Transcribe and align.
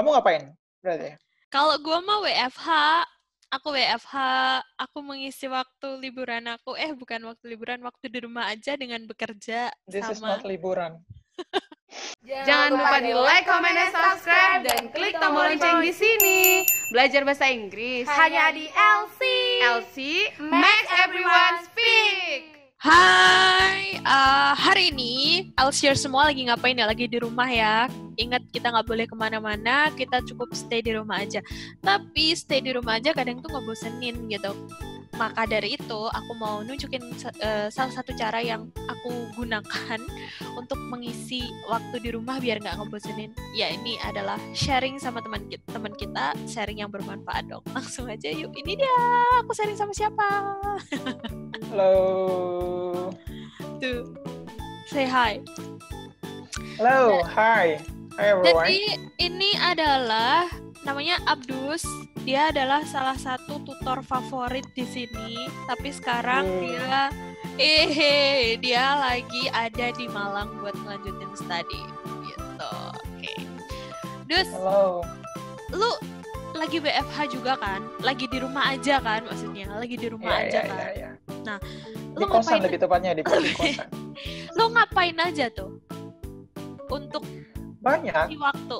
Kamu 0.00 0.16
ngapain 0.16 0.48
berarti? 0.80 1.12
Kalau 1.52 1.76
gue 1.76 1.98
mah 2.00 2.24
WFH, 2.24 2.68
aku 3.52 3.68
WFH, 3.76 4.16
aku 4.80 4.98
mengisi 5.04 5.44
waktu 5.44 5.88
liburan 6.00 6.48
aku. 6.56 6.72
Eh, 6.72 6.96
bukan 6.96 7.20
waktu 7.28 7.52
liburan, 7.52 7.84
waktu 7.84 8.08
di 8.08 8.24
rumah 8.24 8.48
aja 8.48 8.80
dengan 8.80 9.04
bekerja 9.04 9.68
This 9.84 10.08
is 10.08 10.24
sama. 10.24 10.40
not 10.40 10.48
liburan. 10.48 11.04
Jangan 12.24 12.80
lupa 12.80 12.96
di 13.04 13.12
like, 13.12 13.44
comment, 13.44 13.76
dan 13.76 13.92
subscribe 13.92 14.64
dan 14.64 14.88
klik 14.88 15.20
tombol 15.20 15.52
lonceng 15.52 15.84
di 15.84 15.92
sini. 15.92 16.64
Belajar 16.96 17.20
bahasa 17.28 17.52
Inggris 17.52 18.08
hanya 18.08 18.56
di 18.56 18.72
LC. 18.72 19.20
LC 19.60 19.96
makes 20.48 20.90
everyone 20.96 21.60
speak. 21.68 22.59
Hai, 22.80 24.00
eh, 24.00 24.52
hari 24.56 24.88
ini 24.88 25.12
Elsier 25.52 25.92
semua 26.00 26.32
lagi 26.32 26.48
ngapain 26.48 26.72
ya? 26.72 26.88
Lagi 26.88 27.04
di 27.12 27.20
rumah 27.20 27.44
ya. 27.44 27.92
Ingat 28.16 28.48
kita 28.56 28.72
nggak 28.72 28.88
boleh 28.88 29.04
ke 29.04 29.12
mana-mana, 29.12 29.92
kita 29.92 30.24
cukup 30.24 30.48
stay 30.56 30.80
di 30.80 30.96
rumah 30.96 31.20
aja. 31.20 31.44
Tapi 31.84 32.32
stay 32.32 32.64
di 32.64 32.72
rumah 32.72 32.96
aja 32.96 33.12
kadang 33.12 33.44
tuh 33.44 33.52
ngebosenin 33.52 34.32
gitu. 34.32 34.56
Maka 35.20 35.44
dari 35.44 35.76
itu 35.76 36.00
aku 36.08 36.32
mau 36.32 36.64
nunjukin 36.64 37.04
eh, 37.44 37.68
salah 37.68 37.92
satu 37.92 38.16
cara 38.16 38.40
yang 38.40 38.72
aku 38.88 39.12
gunakan 39.36 40.00
untuk 40.60 40.80
mengisi 40.88 41.44
waktu 41.68 42.00
di 42.00 42.16
rumah 42.16 42.40
biar 42.40 42.56
nggak 42.64 42.80
ngebosenin. 42.80 43.36
Ya 43.52 43.68
ini 43.68 44.00
adalah 44.00 44.40
sharing 44.56 44.96
sama 44.96 45.20
teman 45.20 45.44
kita, 45.52 45.76
teman 45.76 45.92
kita, 45.92 46.32
sharing 46.48 46.80
yang 46.80 46.88
bermanfaat 46.88 47.52
dong. 47.52 47.60
Langsung 47.76 48.08
aja 48.08 48.32
yuk. 48.32 48.48
Ini 48.56 48.80
dia, 48.80 48.96
aku 49.44 49.52
sharing 49.52 49.76
sama 49.76 49.92
siapa? 49.92 50.56
Halo. 51.68 53.12
Tuh, 53.76 54.16
say 54.88 55.04
hi. 55.04 55.44
Halo, 56.80 57.20
hi. 57.28 57.76
Hi 58.16 58.24
everyone. 58.32 58.64
Jadi 58.64 58.80
ini 59.20 59.52
adalah 59.60 60.48
namanya 60.88 61.20
Abdus. 61.28 61.84
Dia 62.24 62.52
adalah 62.52 62.84
salah 62.84 63.16
satu 63.16 63.64
tutor 63.80 64.04
favorit 64.04 64.68
di 64.76 64.84
sini. 64.84 65.48
Tapi 65.64 65.88
sekarang 65.88 66.44
Hmm. 66.44 66.60
dia 66.60 67.00
eh 67.56 68.60
dia 68.60 68.92
lagi 68.94 69.48
ada 69.48 69.88
di 69.90 70.04
Malang 70.06 70.52
buat 70.60 70.76
ngelanjutin 70.76 71.32
studi 71.32 71.80
gitu. 72.22 72.72
Oke. 72.92 73.32
Dus, 74.28 74.52
Halo. 74.52 75.00
lu 75.72 75.90
lagi 76.52 76.76
BFH 76.76 77.32
juga 77.32 77.56
kan? 77.56 77.80
Lagi 78.04 78.28
di 78.28 78.36
rumah 78.36 78.68
aja 78.68 79.00
kan 79.00 79.24
maksudnya? 79.24 79.72
Lagi 79.72 79.96
di 79.96 80.08
rumah 80.12 80.28
Iya, 80.28 80.44
aja 80.44 80.60
iya, 80.60 80.68
kan? 80.68 80.76
iya, 80.76 80.88
iya. 80.92 81.10
Lu 82.12 82.20
Di 82.20 82.24
kosan 82.28 82.36
ngapain? 82.52 82.62
lebih 82.68 82.78
tepatnya 82.78 83.10
di, 83.16 83.22
di 83.24 83.52
kosan. 83.56 83.88
Lu 84.60 84.64
ngapain 84.68 85.16
aja 85.16 85.46
tuh? 85.48 85.80
Untuk 86.86 87.24
Banyak. 87.80 88.28
di 88.28 88.36
waktu. 88.36 88.78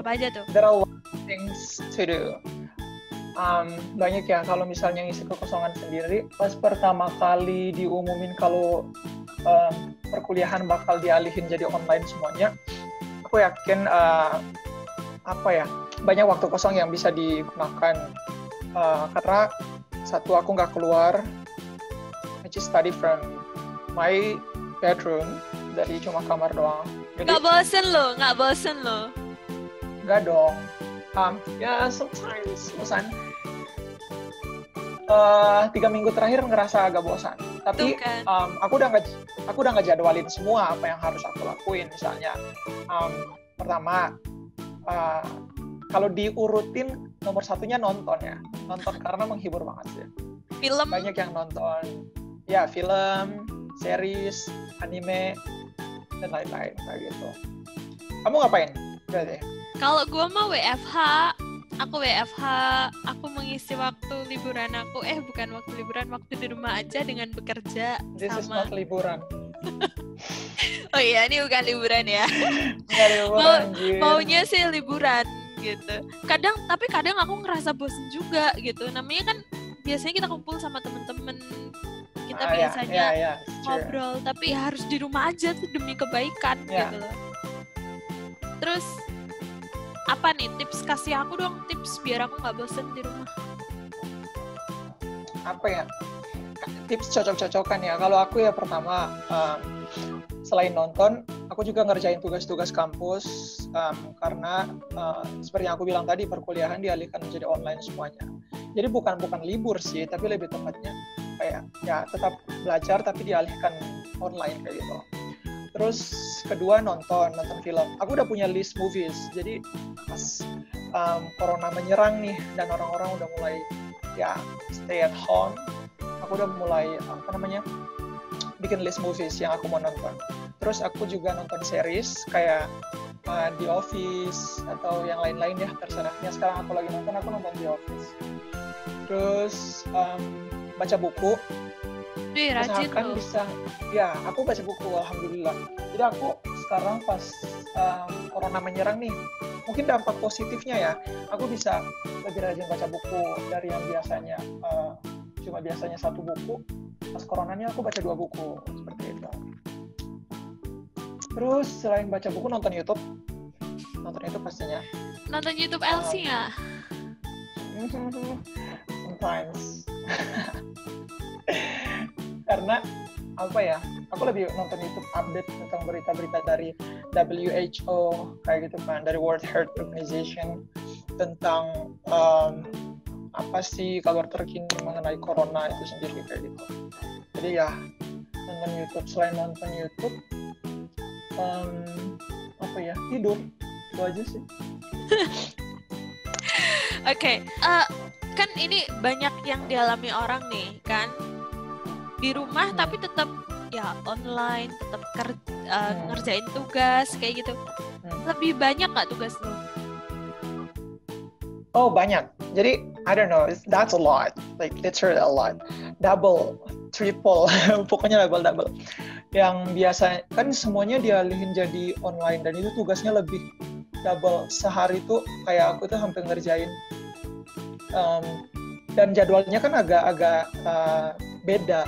Apa 0.00 0.16
aja 0.16 0.32
tuh? 0.32 0.44
There 0.48 0.64
are 0.64 0.72
a 0.72 0.80
lot 0.80 0.88
of 0.88 1.20
things 1.28 1.76
to 1.92 2.02
do. 2.08 2.20
Um, 3.36 3.68
banyak 4.00 4.24
ya 4.24 4.40
kalau 4.48 4.64
misalnya 4.64 5.04
ngisi 5.04 5.28
kekosongan 5.28 5.76
sendiri. 5.76 6.24
Pas 6.40 6.56
pertama 6.56 7.12
kali 7.20 7.68
diumumin 7.76 8.32
kalau 8.40 8.88
um, 9.44 9.74
perkuliahan 10.08 10.64
bakal 10.64 10.96
dialihin 10.96 11.44
jadi 11.44 11.68
online 11.68 12.08
semuanya, 12.08 12.56
aku 13.28 13.44
yakin 13.44 13.84
uh, 13.86 14.40
apa 15.28 15.48
ya 15.52 15.66
banyak 16.00 16.24
waktu 16.24 16.48
kosong 16.48 16.80
yang 16.80 16.88
bisa 16.88 17.12
digunakan 17.12 17.96
Uh, 18.76 19.08
karena 19.16 19.48
satu 20.04 20.36
aku 20.36 20.52
nggak 20.52 20.76
keluar, 20.76 21.24
I 22.44 22.48
just 22.52 22.68
study 22.68 22.92
from 22.92 23.40
my 23.96 24.36
bedroom 24.84 25.40
dari 25.72 25.96
cuma 26.04 26.20
kamar 26.28 26.52
doang. 26.52 26.84
Jadi 27.16 27.24
Nggak 27.24 27.40
bosen 27.40 27.84
lo, 27.88 28.12
nggak 28.20 28.34
bosen 28.36 28.76
lo. 28.84 29.00
Enggak 30.04 30.28
dong. 30.28 30.54
Um, 31.16 31.40
ya 31.56 31.88
sometimes 31.88 32.68
bosan. 32.76 33.08
Eh, 35.06 35.62
tiga 35.70 35.86
minggu 35.86 36.10
terakhir 36.10 36.42
ngerasa 36.42 36.90
agak 36.90 37.06
bosan. 37.06 37.38
Tapi 37.62 37.94
Tuh 37.94 37.98
kan. 38.02 38.26
um, 38.26 38.50
aku 38.58 38.74
udah 38.82 38.90
nggak 38.90 39.06
aku 39.46 39.58
udah 39.62 39.70
nggak 39.78 39.86
jadwalin 39.86 40.26
semua 40.26 40.74
apa 40.74 40.84
yang 40.90 40.98
harus 40.98 41.22
aku 41.22 41.46
lakuin. 41.46 41.86
Misalnya 41.94 42.34
um, 42.90 43.38
pertama 43.54 44.18
uh, 44.90 45.22
kalau 45.94 46.10
diurutin 46.10 47.14
nomor 47.22 47.46
satunya 47.46 47.78
nonton 47.78 48.18
ya. 48.18 48.34
Nonton 48.66 48.98
karena 49.06 49.24
menghibur 49.30 49.62
banget 49.62 49.86
sih. 49.94 50.06
Film 50.58 50.90
Banyak 50.90 51.14
yang 51.14 51.30
nonton 51.30 52.10
ya 52.50 52.66
film, 52.66 53.46
series, 53.78 54.50
anime 54.82 55.38
dan 56.18 56.34
lain-lain 56.34 56.74
kayak 56.82 56.98
gitu. 57.06 57.30
Kamu 58.26 58.42
ngapain? 58.42 58.74
Berarti? 59.06 59.38
Kalau 59.78 60.02
gue 60.02 60.26
mah 60.34 60.50
WFH, 60.50 60.96
aku 61.76 61.94
WFH, 61.98 62.44
aku 63.04 63.26
mengisi 63.28 63.74
waktu 63.74 64.16
liburan 64.26 64.72
aku. 64.72 65.02
Eh 65.02 65.18
bukan 65.20 65.48
waktu 65.52 65.72
liburan, 65.74 66.06
waktu 66.08 66.32
di 66.34 66.46
rumah 66.48 66.72
aja 66.74 67.00
dengan 67.00 67.28
bekerja 67.30 68.00
This 68.14 68.30
is 68.30 68.46
sama. 68.46 68.64
not 68.64 68.72
liburan. 68.72 69.20
Oh 70.90 71.02
iya, 71.02 71.28
ini 71.28 71.44
bukan 71.44 71.60
liburan 71.60 72.08
ya. 72.08 72.24
Nggak 72.88 73.08
liburan, 73.12 73.60
anjir. 73.68 74.00
Maunya 74.00 74.40
sih 74.48 74.64
liburan 74.64 75.26
gitu. 75.60 75.92
Kadang, 76.24 76.56
tapi 76.64 76.88
kadang 76.88 77.20
aku 77.20 77.36
ngerasa 77.44 77.76
bosen 77.76 78.08
juga 78.08 78.56
gitu. 78.56 78.88
Namanya 78.88 79.34
kan 79.34 79.38
biasanya 79.84 80.14
kita 80.16 80.28
kumpul 80.30 80.56
sama 80.56 80.80
temen-temen. 80.80 81.36
Kita 82.24 82.42
Ah, 82.42 82.48
ya, 82.48 82.56
biasanya 82.56 82.94
ya, 82.96 83.08
ya, 83.12 83.32
it's 83.36 83.44
true. 83.44 83.60
ngobrol, 83.68 84.12
tapi 84.24 84.44
ya 84.50 84.58
harus 84.62 84.82
di 84.88 84.96
rumah 84.96 85.28
aja 85.28 85.52
tuh 85.52 85.68
demi 85.68 85.92
kebaikan 85.92 86.56
Ya. 86.64 86.88
gitu 86.88 86.96
loh. 86.98 87.14
Terus 88.56 88.86
apa 90.06 90.30
nih 90.38 90.46
tips 90.62 90.86
kasih 90.86 91.18
aku 91.18 91.42
dong 91.42 91.58
tips 91.66 91.98
biar 92.06 92.30
aku 92.30 92.38
nggak 92.38 92.54
bosen 92.54 92.86
di 92.94 93.02
rumah. 93.02 93.26
Apa 95.42 95.66
ya? 95.66 95.84
Tips 96.86 97.10
cocok-cocokan 97.10 97.82
ya. 97.82 97.98
Kalau 97.98 98.18
aku 98.22 98.42
ya 98.42 98.54
pertama, 98.54 99.18
um, 99.26 99.86
selain 100.46 100.74
nonton, 100.74 101.26
aku 101.50 101.66
juga 101.66 101.82
ngerjain 101.86 102.22
tugas-tugas 102.22 102.70
kampus 102.70 103.26
um, 103.74 104.14
karena 104.22 104.70
uh, 104.94 105.26
seperti 105.42 105.66
yang 105.66 105.74
aku 105.78 105.86
bilang 105.86 106.06
tadi, 106.06 106.26
perkuliahan 106.26 106.78
dialihkan 106.78 107.22
menjadi 107.22 107.46
online 107.46 107.82
semuanya. 107.82 108.22
Jadi 108.74 108.86
bukan 108.90 109.18
bukan 109.18 109.42
libur 109.42 109.78
sih, 109.82 110.06
tapi 110.06 110.30
lebih 110.30 110.50
tepatnya 110.50 110.94
kayak 111.36 111.68
ya 111.84 112.02
tetap 112.08 112.40
belajar 112.64 112.98
tapi 113.04 113.22
dialihkan 113.26 113.74
online 114.22 114.62
kayak 114.62 114.78
gitu. 114.80 115.15
Terus 115.76 116.00
kedua 116.48 116.80
nonton, 116.80 117.36
nonton 117.36 117.60
film. 117.60 118.00
Aku 118.00 118.16
udah 118.16 118.24
punya 118.24 118.48
list 118.48 118.80
movies. 118.80 119.28
Jadi 119.36 119.60
pas 120.08 120.40
um, 120.96 121.28
corona 121.36 121.68
menyerang 121.76 122.24
nih 122.24 122.36
dan 122.56 122.72
orang-orang 122.72 123.12
udah 123.20 123.28
mulai 123.36 123.54
ya 124.16 124.32
stay 124.72 125.04
at 125.04 125.12
home, 125.12 125.52
aku 126.24 126.40
udah 126.40 126.48
mulai 126.56 126.96
apa 127.04 127.30
namanya 127.36 127.60
bikin 128.64 128.80
list 128.80 129.04
movies 129.04 129.36
yang 129.36 129.52
aku 129.52 129.68
mau 129.68 129.76
nonton. 129.76 130.16
Terus 130.64 130.80
aku 130.80 131.04
juga 131.04 131.36
nonton 131.36 131.60
series 131.60 132.24
kayak 132.32 132.64
uh, 133.28 133.52
The 133.60 133.68
Office 133.68 134.64
atau 134.64 135.04
yang 135.04 135.20
lain-lain 135.20 135.60
ya 135.60 135.70
terserah. 135.84 136.14
Yang 136.24 136.40
sekarang 136.40 136.64
aku 136.64 136.72
lagi 136.72 136.88
nonton 136.88 137.12
aku 137.12 137.28
nonton 137.28 137.52
The 137.60 137.66
Office. 137.68 138.06
Terus 139.06 139.54
um, 139.92 140.22
baca 140.80 140.96
buku 140.96 141.36
Wih 142.36 142.52
rajin 142.52 142.92
loh. 142.92 143.16
bisa 143.16 143.48
ya 143.96 144.12
aku 144.28 144.44
baca 144.44 144.60
buku 144.60 144.92
alhamdulillah. 144.92 145.56
Jadi 145.96 146.04
aku 146.04 146.36
sekarang 146.68 147.00
pas 147.08 147.24
um, 147.72 148.12
corona 148.28 148.60
menyerang 148.60 149.00
nih 149.00 149.08
mungkin 149.64 149.88
dampak 149.88 150.12
positifnya 150.20 150.76
ya 150.76 150.92
aku 151.32 151.48
bisa 151.48 151.80
lebih 152.28 152.44
rajin 152.44 152.68
baca 152.68 152.84
buku 152.92 153.20
dari 153.48 153.72
yang 153.72 153.80
biasanya 153.88 154.36
uh, 154.60 154.92
cuma 155.40 155.64
biasanya 155.64 155.96
satu 155.96 156.20
buku. 156.20 156.60
Pas 157.16 157.24
coronanya 157.24 157.72
aku 157.72 157.80
baca 157.80 158.04
dua 158.04 158.12
buku 158.12 158.60
seperti 158.68 159.16
itu. 159.16 159.30
Terus 161.32 161.68
selain 161.72 162.12
baca 162.12 162.28
buku 162.28 162.52
nonton 162.52 162.76
YouTube. 162.76 163.00
Nonton 163.96 164.20
YouTube 164.28 164.44
pastinya. 164.44 164.84
Nonton 165.32 165.56
YouTube 165.56 165.80
LC 165.80 166.28
nggak? 166.28 166.52
sometimes 169.16 169.86
karena 172.56 172.80
apa 173.36 173.60
ya 173.60 173.76
aku 174.16 174.32
lebih 174.32 174.48
nonton 174.56 174.80
YouTube 174.80 175.08
update 175.12 175.44
tentang 175.44 175.84
berita-berita 175.84 176.40
dari 176.48 176.72
WHO 177.12 178.32
kayak 178.48 178.72
gitu 178.72 178.80
kan 178.88 179.04
dari 179.04 179.20
World 179.20 179.44
Health 179.44 179.76
Organization 179.76 180.64
tentang 181.20 181.92
um, 182.08 182.64
apa 183.36 183.60
sih 183.60 184.00
kabar 184.00 184.24
terkini 184.32 184.64
mengenai 184.80 185.20
corona 185.20 185.68
itu 185.68 185.84
sendiri 185.84 186.24
kayak 186.24 186.48
gitu. 186.48 186.64
Jadi 187.36 187.60
ya 187.60 187.68
nonton 188.32 188.70
YouTube 188.80 189.04
selain 189.04 189.36
nonton 189.36 189.68
YouTube 189.76 190.16
um, 191.36 191.68
apa 192.56 192.78
ya 192.80 192.96
tidur 193.12 193.36
itu 193.92 194.00
aja 194.00 194.22
sih. 194.24 194.42
Oke, 197.12 197.44
eh, 197.44 197.86
kan 198.32 198.50
ini 198.56 198.88
banyak 199.04 199.44
yang 199.44 199.60
dialami 199.68 200.08
orang 200.08 200.40
nih 200.48 200.80
kan 200.82 201.12
di 202.18 202.30
rumah 202.32 202.72
Hmm. 202.72 202.78
tapi 202.78 202.96
tetap 202.96 203.28
ya 203.70 203.92
online, 204.06 204.70
tetap 204.78 205.02
ker- 205.14 205.42
eh, 205.66 205.68
Hmm. 205.68 206.08
ngerjain 206.10 206.46
tugas 206.54 207.08
kayak 207.18 207.44
gitu. 207.44 207.52
Hmm. 207.52 208.22
Lebih 208.30 208.56
banyak 208.56 208.88
nggak 208.88 209.08
tugas 209.10 209.34
lu 209.42 209.52
Oh 211.76 211.92
banyak. 211.92 212.24
Jadi 212.56 212.80
I 213.04 213.12
don't 213.12 213.28
know, 213.28 213.44
that's 213.68 213.92
a 213.92 214.00
lot. 214.00 214.32
Like 214.56 214.72
literally 214.80 215.20
a 215.20 215.28
lot. 215.28 215.60
Double, 216.00 216.56
triple, 216.88 217.52
pokoknya 217.92 218.24
double 218.24 218.40
double. 218.40 218.72
Yang 219.36 219.76
biasa 219.76 220.04
kan 220.32 220.56
semuanya 220.56 220.96
dialihin 220.96 221.52
jadi 221.52 221.92
online 222.00 222.48
dan 222.48 222.56
itu 222.56 222.72
tugasnya 222.80 223.12
lebih 223.12 223.44
double 224.00 224.48
sehari 224.48 225.04
tuh 225.04 225.20
kayak 225.44 225.76
aku 225.76 225.84
tuh 225.84 226.00
hampir 226.00 226.24
ngerjain 226.24 226.72
um, 227.92 228.24
dan 228.96 229.12
jadwalnya 229.12 229.60
kan 229.60 229.76
agak-agak 229.76 230.48
uh, 230.64 231.12
beda 231.46 231.86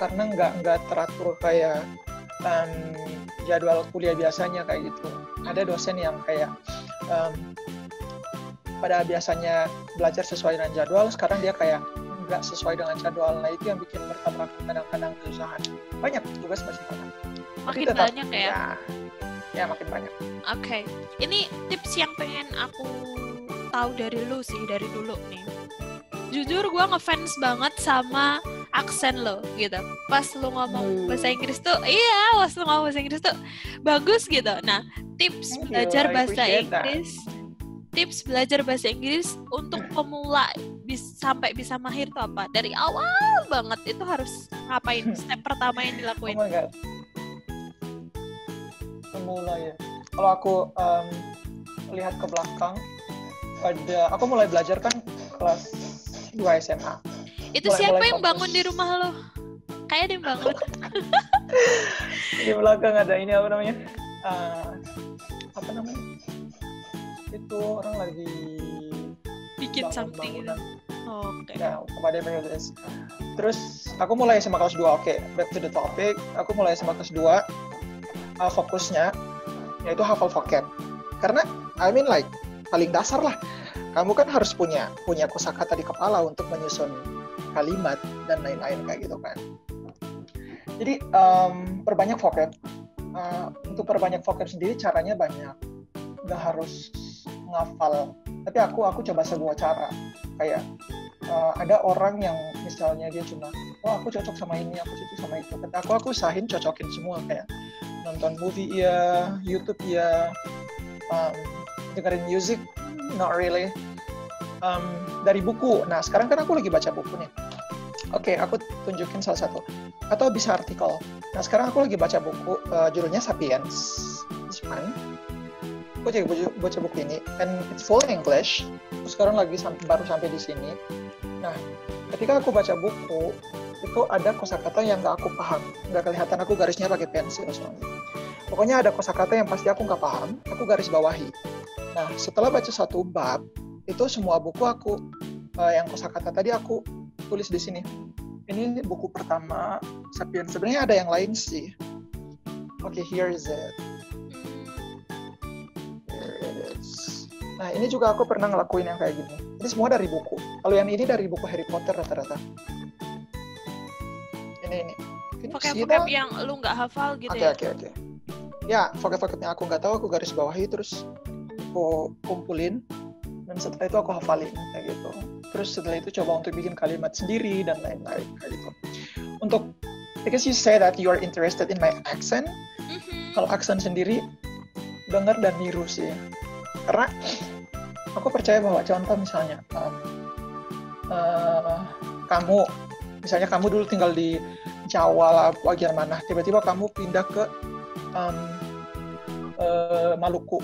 karena 0.00 0.22
nggak 0.32 0.52
nggak 0.64 0.78
teratur 0.90 1.36
kayak 1.38 1.84
um, 2.42 2.70
jadwal 3.44 3.84
kuliah 3.92 4.16
biasanya 4.16 4.64
kayak 4.66 4.90
gitu. 4.90 5.08
Ada 5.44 5.68
dosen 5.68 6.00
yang 6.00 6.16
kayak 6.24 6.50
um, 7.12 7.54
pada 8.80 9.04
biasanya 9.06 9.70
belajar 10.00 10.24
sesuai 10.26 10.58
dengan 10.58 10.72
jadwal, 10.74 11.06
sekarang 11.12 11.38
dia 11.44 11.54
kayak 11.54 11.84
nggak 12.26 12.42
sesuai 12.42 12.80
dengan 12.80 12.96
jadwal. 12.98 13.38
Nah 13.38 13.52
itu 13.52 13.70
yang 13.70 13.78
bikin 13.78 14.00
bertabrakan 14.08 14.60
kadang-kadang 14.64 15.12
kesusahan. 15.22 15.60
Banyak 16.00 16.22
tugas 16.42 16.64
masih 16.64 16.84
banyak. 16.88 17.12
Makin 17.64 17.84
tetap, 17.86 18.04
banyak 18.10 18.28
ya? 18.32 18.40
ya? 18.48 18.62
Ya 19.54 19.64
makin 19.70 19.86
banyak. 19.86 20.12
Oke, 20.50 20.82
okay. 20.82 20.82
ini 21.22 21.46
tips 21.70 21.94
yang 21.94 22.10
pengen 22.18 22.48
aku 22.58 22.88
tahu 23.70 23.90
dari 23.94 24.22
lu 24.26 24.38
sih 24.42 24.62
dari 24.66 24.86
dulu 24.90 25.14
nih 25.30 25.42
jujur 26.34 26.66
gue 26.66 26.84
ngefans 26.90 27.30
banget 27.38 27.74
sama 27.78 28.42
aksen 28.74 29.22
lo 29.22 29.38
gitu 29.54 29.78
pas 30.10 30.26
lu 30.34 30.50
ngomong 30.50 30.82
hmm. 30.84 31.06
bahasa 31.06 31.30
Inggris 31.30 31.62
tuh 31.62 31.78
iya 31.86 32.22
pas 32.34 32.52
lu 32.58 32.66
ngomong 32.66 32.84
bahasa 32.90 33.00
Inggris 33.00 33.22
tuh 33.22 33.36
bagus 33.86 34.26
gitu 34.26 34.54
nah 34.66 34.82
tips 35.14 35.54
Thank 35.54 35.70
belajar 35.70 36.04
you. 36.10 36.14
bahasa 36.14 36.42
Inggris 36.42 37.10
that. 37.22 37.94
tips 37.94 38.18
belajar 38.26 38.60
bahasa 38.66 38.86
Inggris 38.90 39.38
untuk 39.54 39.86
pemula 39.94 40.50
bis, 40.82 41.14
sampai 41.22 41.54
bisa 41.54 41.78
mahir 41.78 42.10
tuh 42.10 42.26
apa 42.26 42.50
dari 42.50 42.74
awal 42.74 43.46
banget 43.46 43.94
itu 43.94 44.02
harus 44.02 44.50
ngapain 44.66 45.14
step 45.22 45.40
pertama 45.46 45.78
yang 45.86 45.94
dilakuin 45.94 46.34
oh 46.34 46.42
my 46.42 46.50
God. 46.50 46.70
pemula 49.14 49.54
ya 49.62 49.74
kalau 50.14 50.30
aku 50.34 50.54
um, 50.74 51.06
lihat 51.94 52.14
ke 52.18 52.26
belakang 52.26 52.74
pada 53.62 53.98
aku 54.12 54.24
mulai 54.28 54.50
belajar 54.50 54.76
kan 54.82 54.92
kelas 55.38 55.72
2 56.36 56.42
SMA. 56.60 57.13
Itu 57.54 57.70
mulai, 57.70 57.78
siapa 57.78 57.94
mulai 57.94 58.08
yang 58.10 58.18
fokus. 58.18 58.26
bangun 58.26 58.50
di 58.50 58.60
rumah 58.66 58.88
lo? 58.98 59.10
Kayak 59.86 60.04
dia 60.10 60.14
yang 60.18 60.24
bangun. 60.26 60.56
di 62.34 62.52
belakang 62.52 62.94
ada 62.98 63.14
ini 63.14 63.32
apa 63.32 63.46
namanya? 63.46 63.74
Uh, 64.26 64.70
apa 65.54 65.70
namanya? 65.70 66.02
Itu 67.30 67.60
orang 67.78 67.94
lagi 67.94 68.34
bikin 69.62 69.86
something 69.94 70.42
gitu. 70.42 70.54
Oh, 71.06 71.30
Oke. 71.30 71.54
Okay. 71.54 71.62
Ya, 71.62 71.78
kepada 71.78 72.18
periodis. 72.26 72.74
Terus 73.38 73.86
aku 74.02 74.18
mulai 74.18 74.42
sama 74.42 74.58
kelas 74.58 74.74
2. 74.74 74.82
Oke, 74.82 74.90
okay, 74.98 75.16
back 75.38 75.46
to 75.54 75.62
the 75.62 75.70
topic. 75.70 76.18
Aku 76.34 76.58
mulai 76.58 76.74
sama 76.74 76.98
kelas 76.98 77.14
2. 77.14 77.22
Uh, 77.22 78.50
fokusnya 78.50 79.14
yaitu 79.86 80.02
hafal 80.02 80.26
vocab. 80.26 80.66
Karena 81.22 81.46
I 81.78 81.94
mean 81.94 82.10
like 82.10 82.26
paling 82.74 82.90
dasar 82.90 83.22
lah 83.22 83.38
kamu 83.94 84.10
kan 84.18 84.26
harus 84.26 84.50
punya 84.50 84.90
punya 85.06 85.30
kosakata 85.30 85.78
di 85.78 85.86
kepala 85.86 86.26
untuk 86.26 86.50
menyusun 86.50 86.90
kalimat 87.54 87.98
dan 88.26 88.42
lain-lain 88.42 88.82
kayak 88.84 89.06
gitu 89.06 89.16
kan. 89.22 89.36
Jadi 90.76 90.98
um, 91.14 91.86
perbanyak 91.86 92.18
vocab. 92.18 92.50
Uh, 93.14 93.54
untuk 93.70 93.86
perbanyak 93.86 94.26
vocab 94.26 94.50
sendiri 94.50 94.74
caranya 94.74 95.14
banyak. 95.14 95.54
Nggak 96.26 96.40
harus 96.40 96.90
ngafal. 97.46 98.18
Tapi 98.44 98.58
aku 98.58 98.82
aku 98.82 99.00
coba 99.06 99.22
sebuah 99.22 99.54
cara. 99.54 99.88
Kayak 100.36 100.66
uh, 101.30 101.54
ada 101.56 101.78
orang 101.86 102.18
yang 102.18 102.34
misalnya 102.66 103.06
dia 103.14 103.22
cuma, 103.22 103.54
oh 103.86 104.02
aku 104.02 104.10
cocok 104.10 104.34
sama 104.34 104.58
ini, 104.58 104.74
aku 104.82 104.90
cocok 104.90 105.18
sama 105.22 105.34
itu. 105.38 105.54
Tapi 105.54 105.74
aku 105.78 105.90
aku 105.94 106.06
usahin 106.10 106.50
cocokin 106.50 106.90
semua 106.90 107.22
kayak 107.30 107.46
nonton 108.02 108.34
movie 108.42 108.68
ya, 108.68 109.38
YouTube 109.46 109.78
ya, 109.86 110.34
um, 111.14 111.34
dengerin 111.94 112.22
music 112.26 112.58
not 113.16 113.36
really 113.36 113.70
um, 114.64 114.84
dari 115.22 115.44
buku 115.44 115.84
nah 115.86 116.00
sekarang 116.00 116.30
kan 116.30 116.42
aku 116.42 116.56
lagi 116.58 116.70
baca 116.72 116.90
buku 116.90 117.14
nih 117.20 117.30
oke 118.14 118.30
okay, 118.30 118.36
aku 118.38 118.56
tunjukin 118.86 119.20
salah 119.20 119.40
satu. 119.44 119.60
Atau 120.08 120.30
bisa 120.30 120.54
artikel. 120.54 120.96
Nah 121.34 121.42
sekarang 121.42 121.74
aku 121.74 121.84
lagi 121.84 121.98
baca 121.98 122.18
buku 122.22 122.62
uh, 122.70 122.88
judulnya 122.94 123.18
Sapiens. 123.18 124.00
One 124.70 124.94
aku 126.04 126.12
jadi 126.12 126.24
baca 126.60 126.78
buku 126.84 126.96
ini. 127.02 127.18
And 127.40 127.50
it's 127.72 127.84
full 127.84 128.02
English. 128.06 128.62
Terus 128.92 129.12
sekarang 129.16 129.40
lagi 129.40 129.56
sampai, 129.56 129.82
baru 129.88 130.04
sampai 130.04 130.28
di 130.28 130.38
sini. 130.38 130.76
Nah 131.42 131.56
ketika 132.14 132.38
aku 132.38 132.54
baca 132.54 132.76
buku 132.78 133.32
itu 133.84 134.00
ada 134.08 134.32
kosakata 134.32 134.80
yang 134.80 135.02
gak 135.04 135.20
aku 135.20 135.28
paham. 135.36 135.60
Nggak 135.92 136.08
kelihatan 136.08 136.38
aku 136.40 136.52
garisnya 136.56 136.88
pakai 136.88 137.08
pensil 137.08 137.48
soalnya. 137.52 137.84
Pokoknya 138.48 138.84
ada 138.84 138.90
kosakata 138.92 139.34
yang 139.34 139.48
pasti 139.48 139.72
aku 139.72 139.82
nggak 139.88 140.00
paham 140.00 140.40
aku 140.46 140.62
garis 140.68 140.92
bawahi. 140.92 141.28
Nah, 141.94 142.10
setelah 142.18 142.50
baca 142.50 142.68
satu 142.74 143.06
bab, 143.06 143.46
itu 143.86 144.04
semua 144.08 144.40
buku 144.40 144.64
aku 144.64 144.98
uh, 145.60 145.72
yang 145.72 145.86
kosakata 145.88 146.32
tadi 146.32 146.50
aku 146.50 146.80
tulis 147.34 147.50
di 147.50 147.58
sini. 147.58 147.80
Ini 148.46 148.86
buku 148.86 149.10
pertama 149.10 149.82
Sapiens. 150.14 150.54
Sebenarnya 150.54 150.86
ada 150.86 150.94
yang 150.94 151.10
lain 151.10 151.34
sih. 151.34 151.74
Oke, 152.86 153.02
okay, 153.02 153.04
here 153.10 153.26
is 153.26 153.50
it. 153.50 153.74
Here 156.06 156.38
it 156.38 156.78
is. 156.78 157.26
Nah, 157.58 157.74
ini 157.74 157.90
juga 157.90 158.14
aku 158.14 158.22
pernah 158.22 158.46
ngelakuin 158.46 158.86
yang 158.86 159.02
kayak 159.02 159.18
gini. 159.18 159.34
Ini 159.58 159.66
semua 159.66 159.90
dari 159.90 160.06
buku. 160.06 160.38
Kalau 160.62 160.74
yang 160.78 160.86
ini 160.86 161.02
dari 161.02 161.26
buku 161.26 161.42
Harry 161.50 161.66
Potter 161.66 161.98
rata-rata. 161.98 162.38
Ini 164.70 164.76
ini. 164.78 164.94
Vocab-vocab 165.50 166.06
yang 166.06 166.30
lu 166.46 166.62
nggak 166.62 166.76
hafal 166.86 167.18
gitu 167.18 167.34
okay, 167.34 167.50
ya? 167.50 167.50
Oke, 167.50 167.66
okay, 167.66 167.68
oke, 167.74 167.88
okay. 167.90 167.92
Ya, 168.70 168.94
vocab-vocab 169.02 169.42
yang 169.42 169.52
aku 169.58 169.66
nggak 169.66 169.82
tahu 169.82 169.92
aku 169.98 170.06
garis 170.06 170.30
bawahi 170.30 170.70
terus 170.70 171.02
aku 171.74 172.14
kumpulin 172.22 172.86
dan 173.50 173.58
setelah 173.58 173.90
itu 173.90 173.98
aku 173.98 174.10
hafalin 174.14 174.50
kayak 174.72 174.94
gitu 174.94 175.33
terus 175.54 175.78
setelah 175.78 176.02
itu 176.02 176.10
coba 176.18 176.42
untuk 176.42 176.58
bikin 176.58 176.74
kalimat 176.74 177.14
sendiri 177.14 177.62
dan 177.62 177.78
lain-lain 177.78 178.26
gitu. 178.42 178.68
Untuk 179.38 179.70
because 180.26 180.42
you 180.42 180.50
say 180.50 180.82
that 180.82 180.98
you 180.98 181.06
are 181.06 181.20
interested 181.22 181.70
in 181.70 181.78
my 181.78 181.94
accent. 182.10 182.50
Mm-hmm. 182.84 183.24
kalau 183.34 183.48
aksen 183.50 183.78
sendiri 183.82 184.22
dengar 185.10 185.38
dan 185.42 185.54
niru 185.58 185.86
sih. 185.86 186.10
Karena 186.86 187.10
aku 188.14 188.30
percaya 188.30 188.62
bahwa 188.62 188.80
contoh 188.86 189.16
misalnya 189.18 189.58
um, 189.74 189.94
uh, 191.10 191.82
kamu 192.30 192.66
misalnya 193.20 193.48
kamu 193.50 193.66
dulu 193.72 193.84
tinggal 193.88 194.14
di 194.14 194.38
Jawa 194.86 195.28
lah 195.32 195.48
bagian 195.64 195.96
mana 195.96 196.20
tiba-tiba 196.28 196.60
kamu 196.60 196.92
pindah 196.92 197.24
ke 197.26 197.44
um, 198.14 198.36
uh, 199.58 200.14
Maluku. 200.18 200.62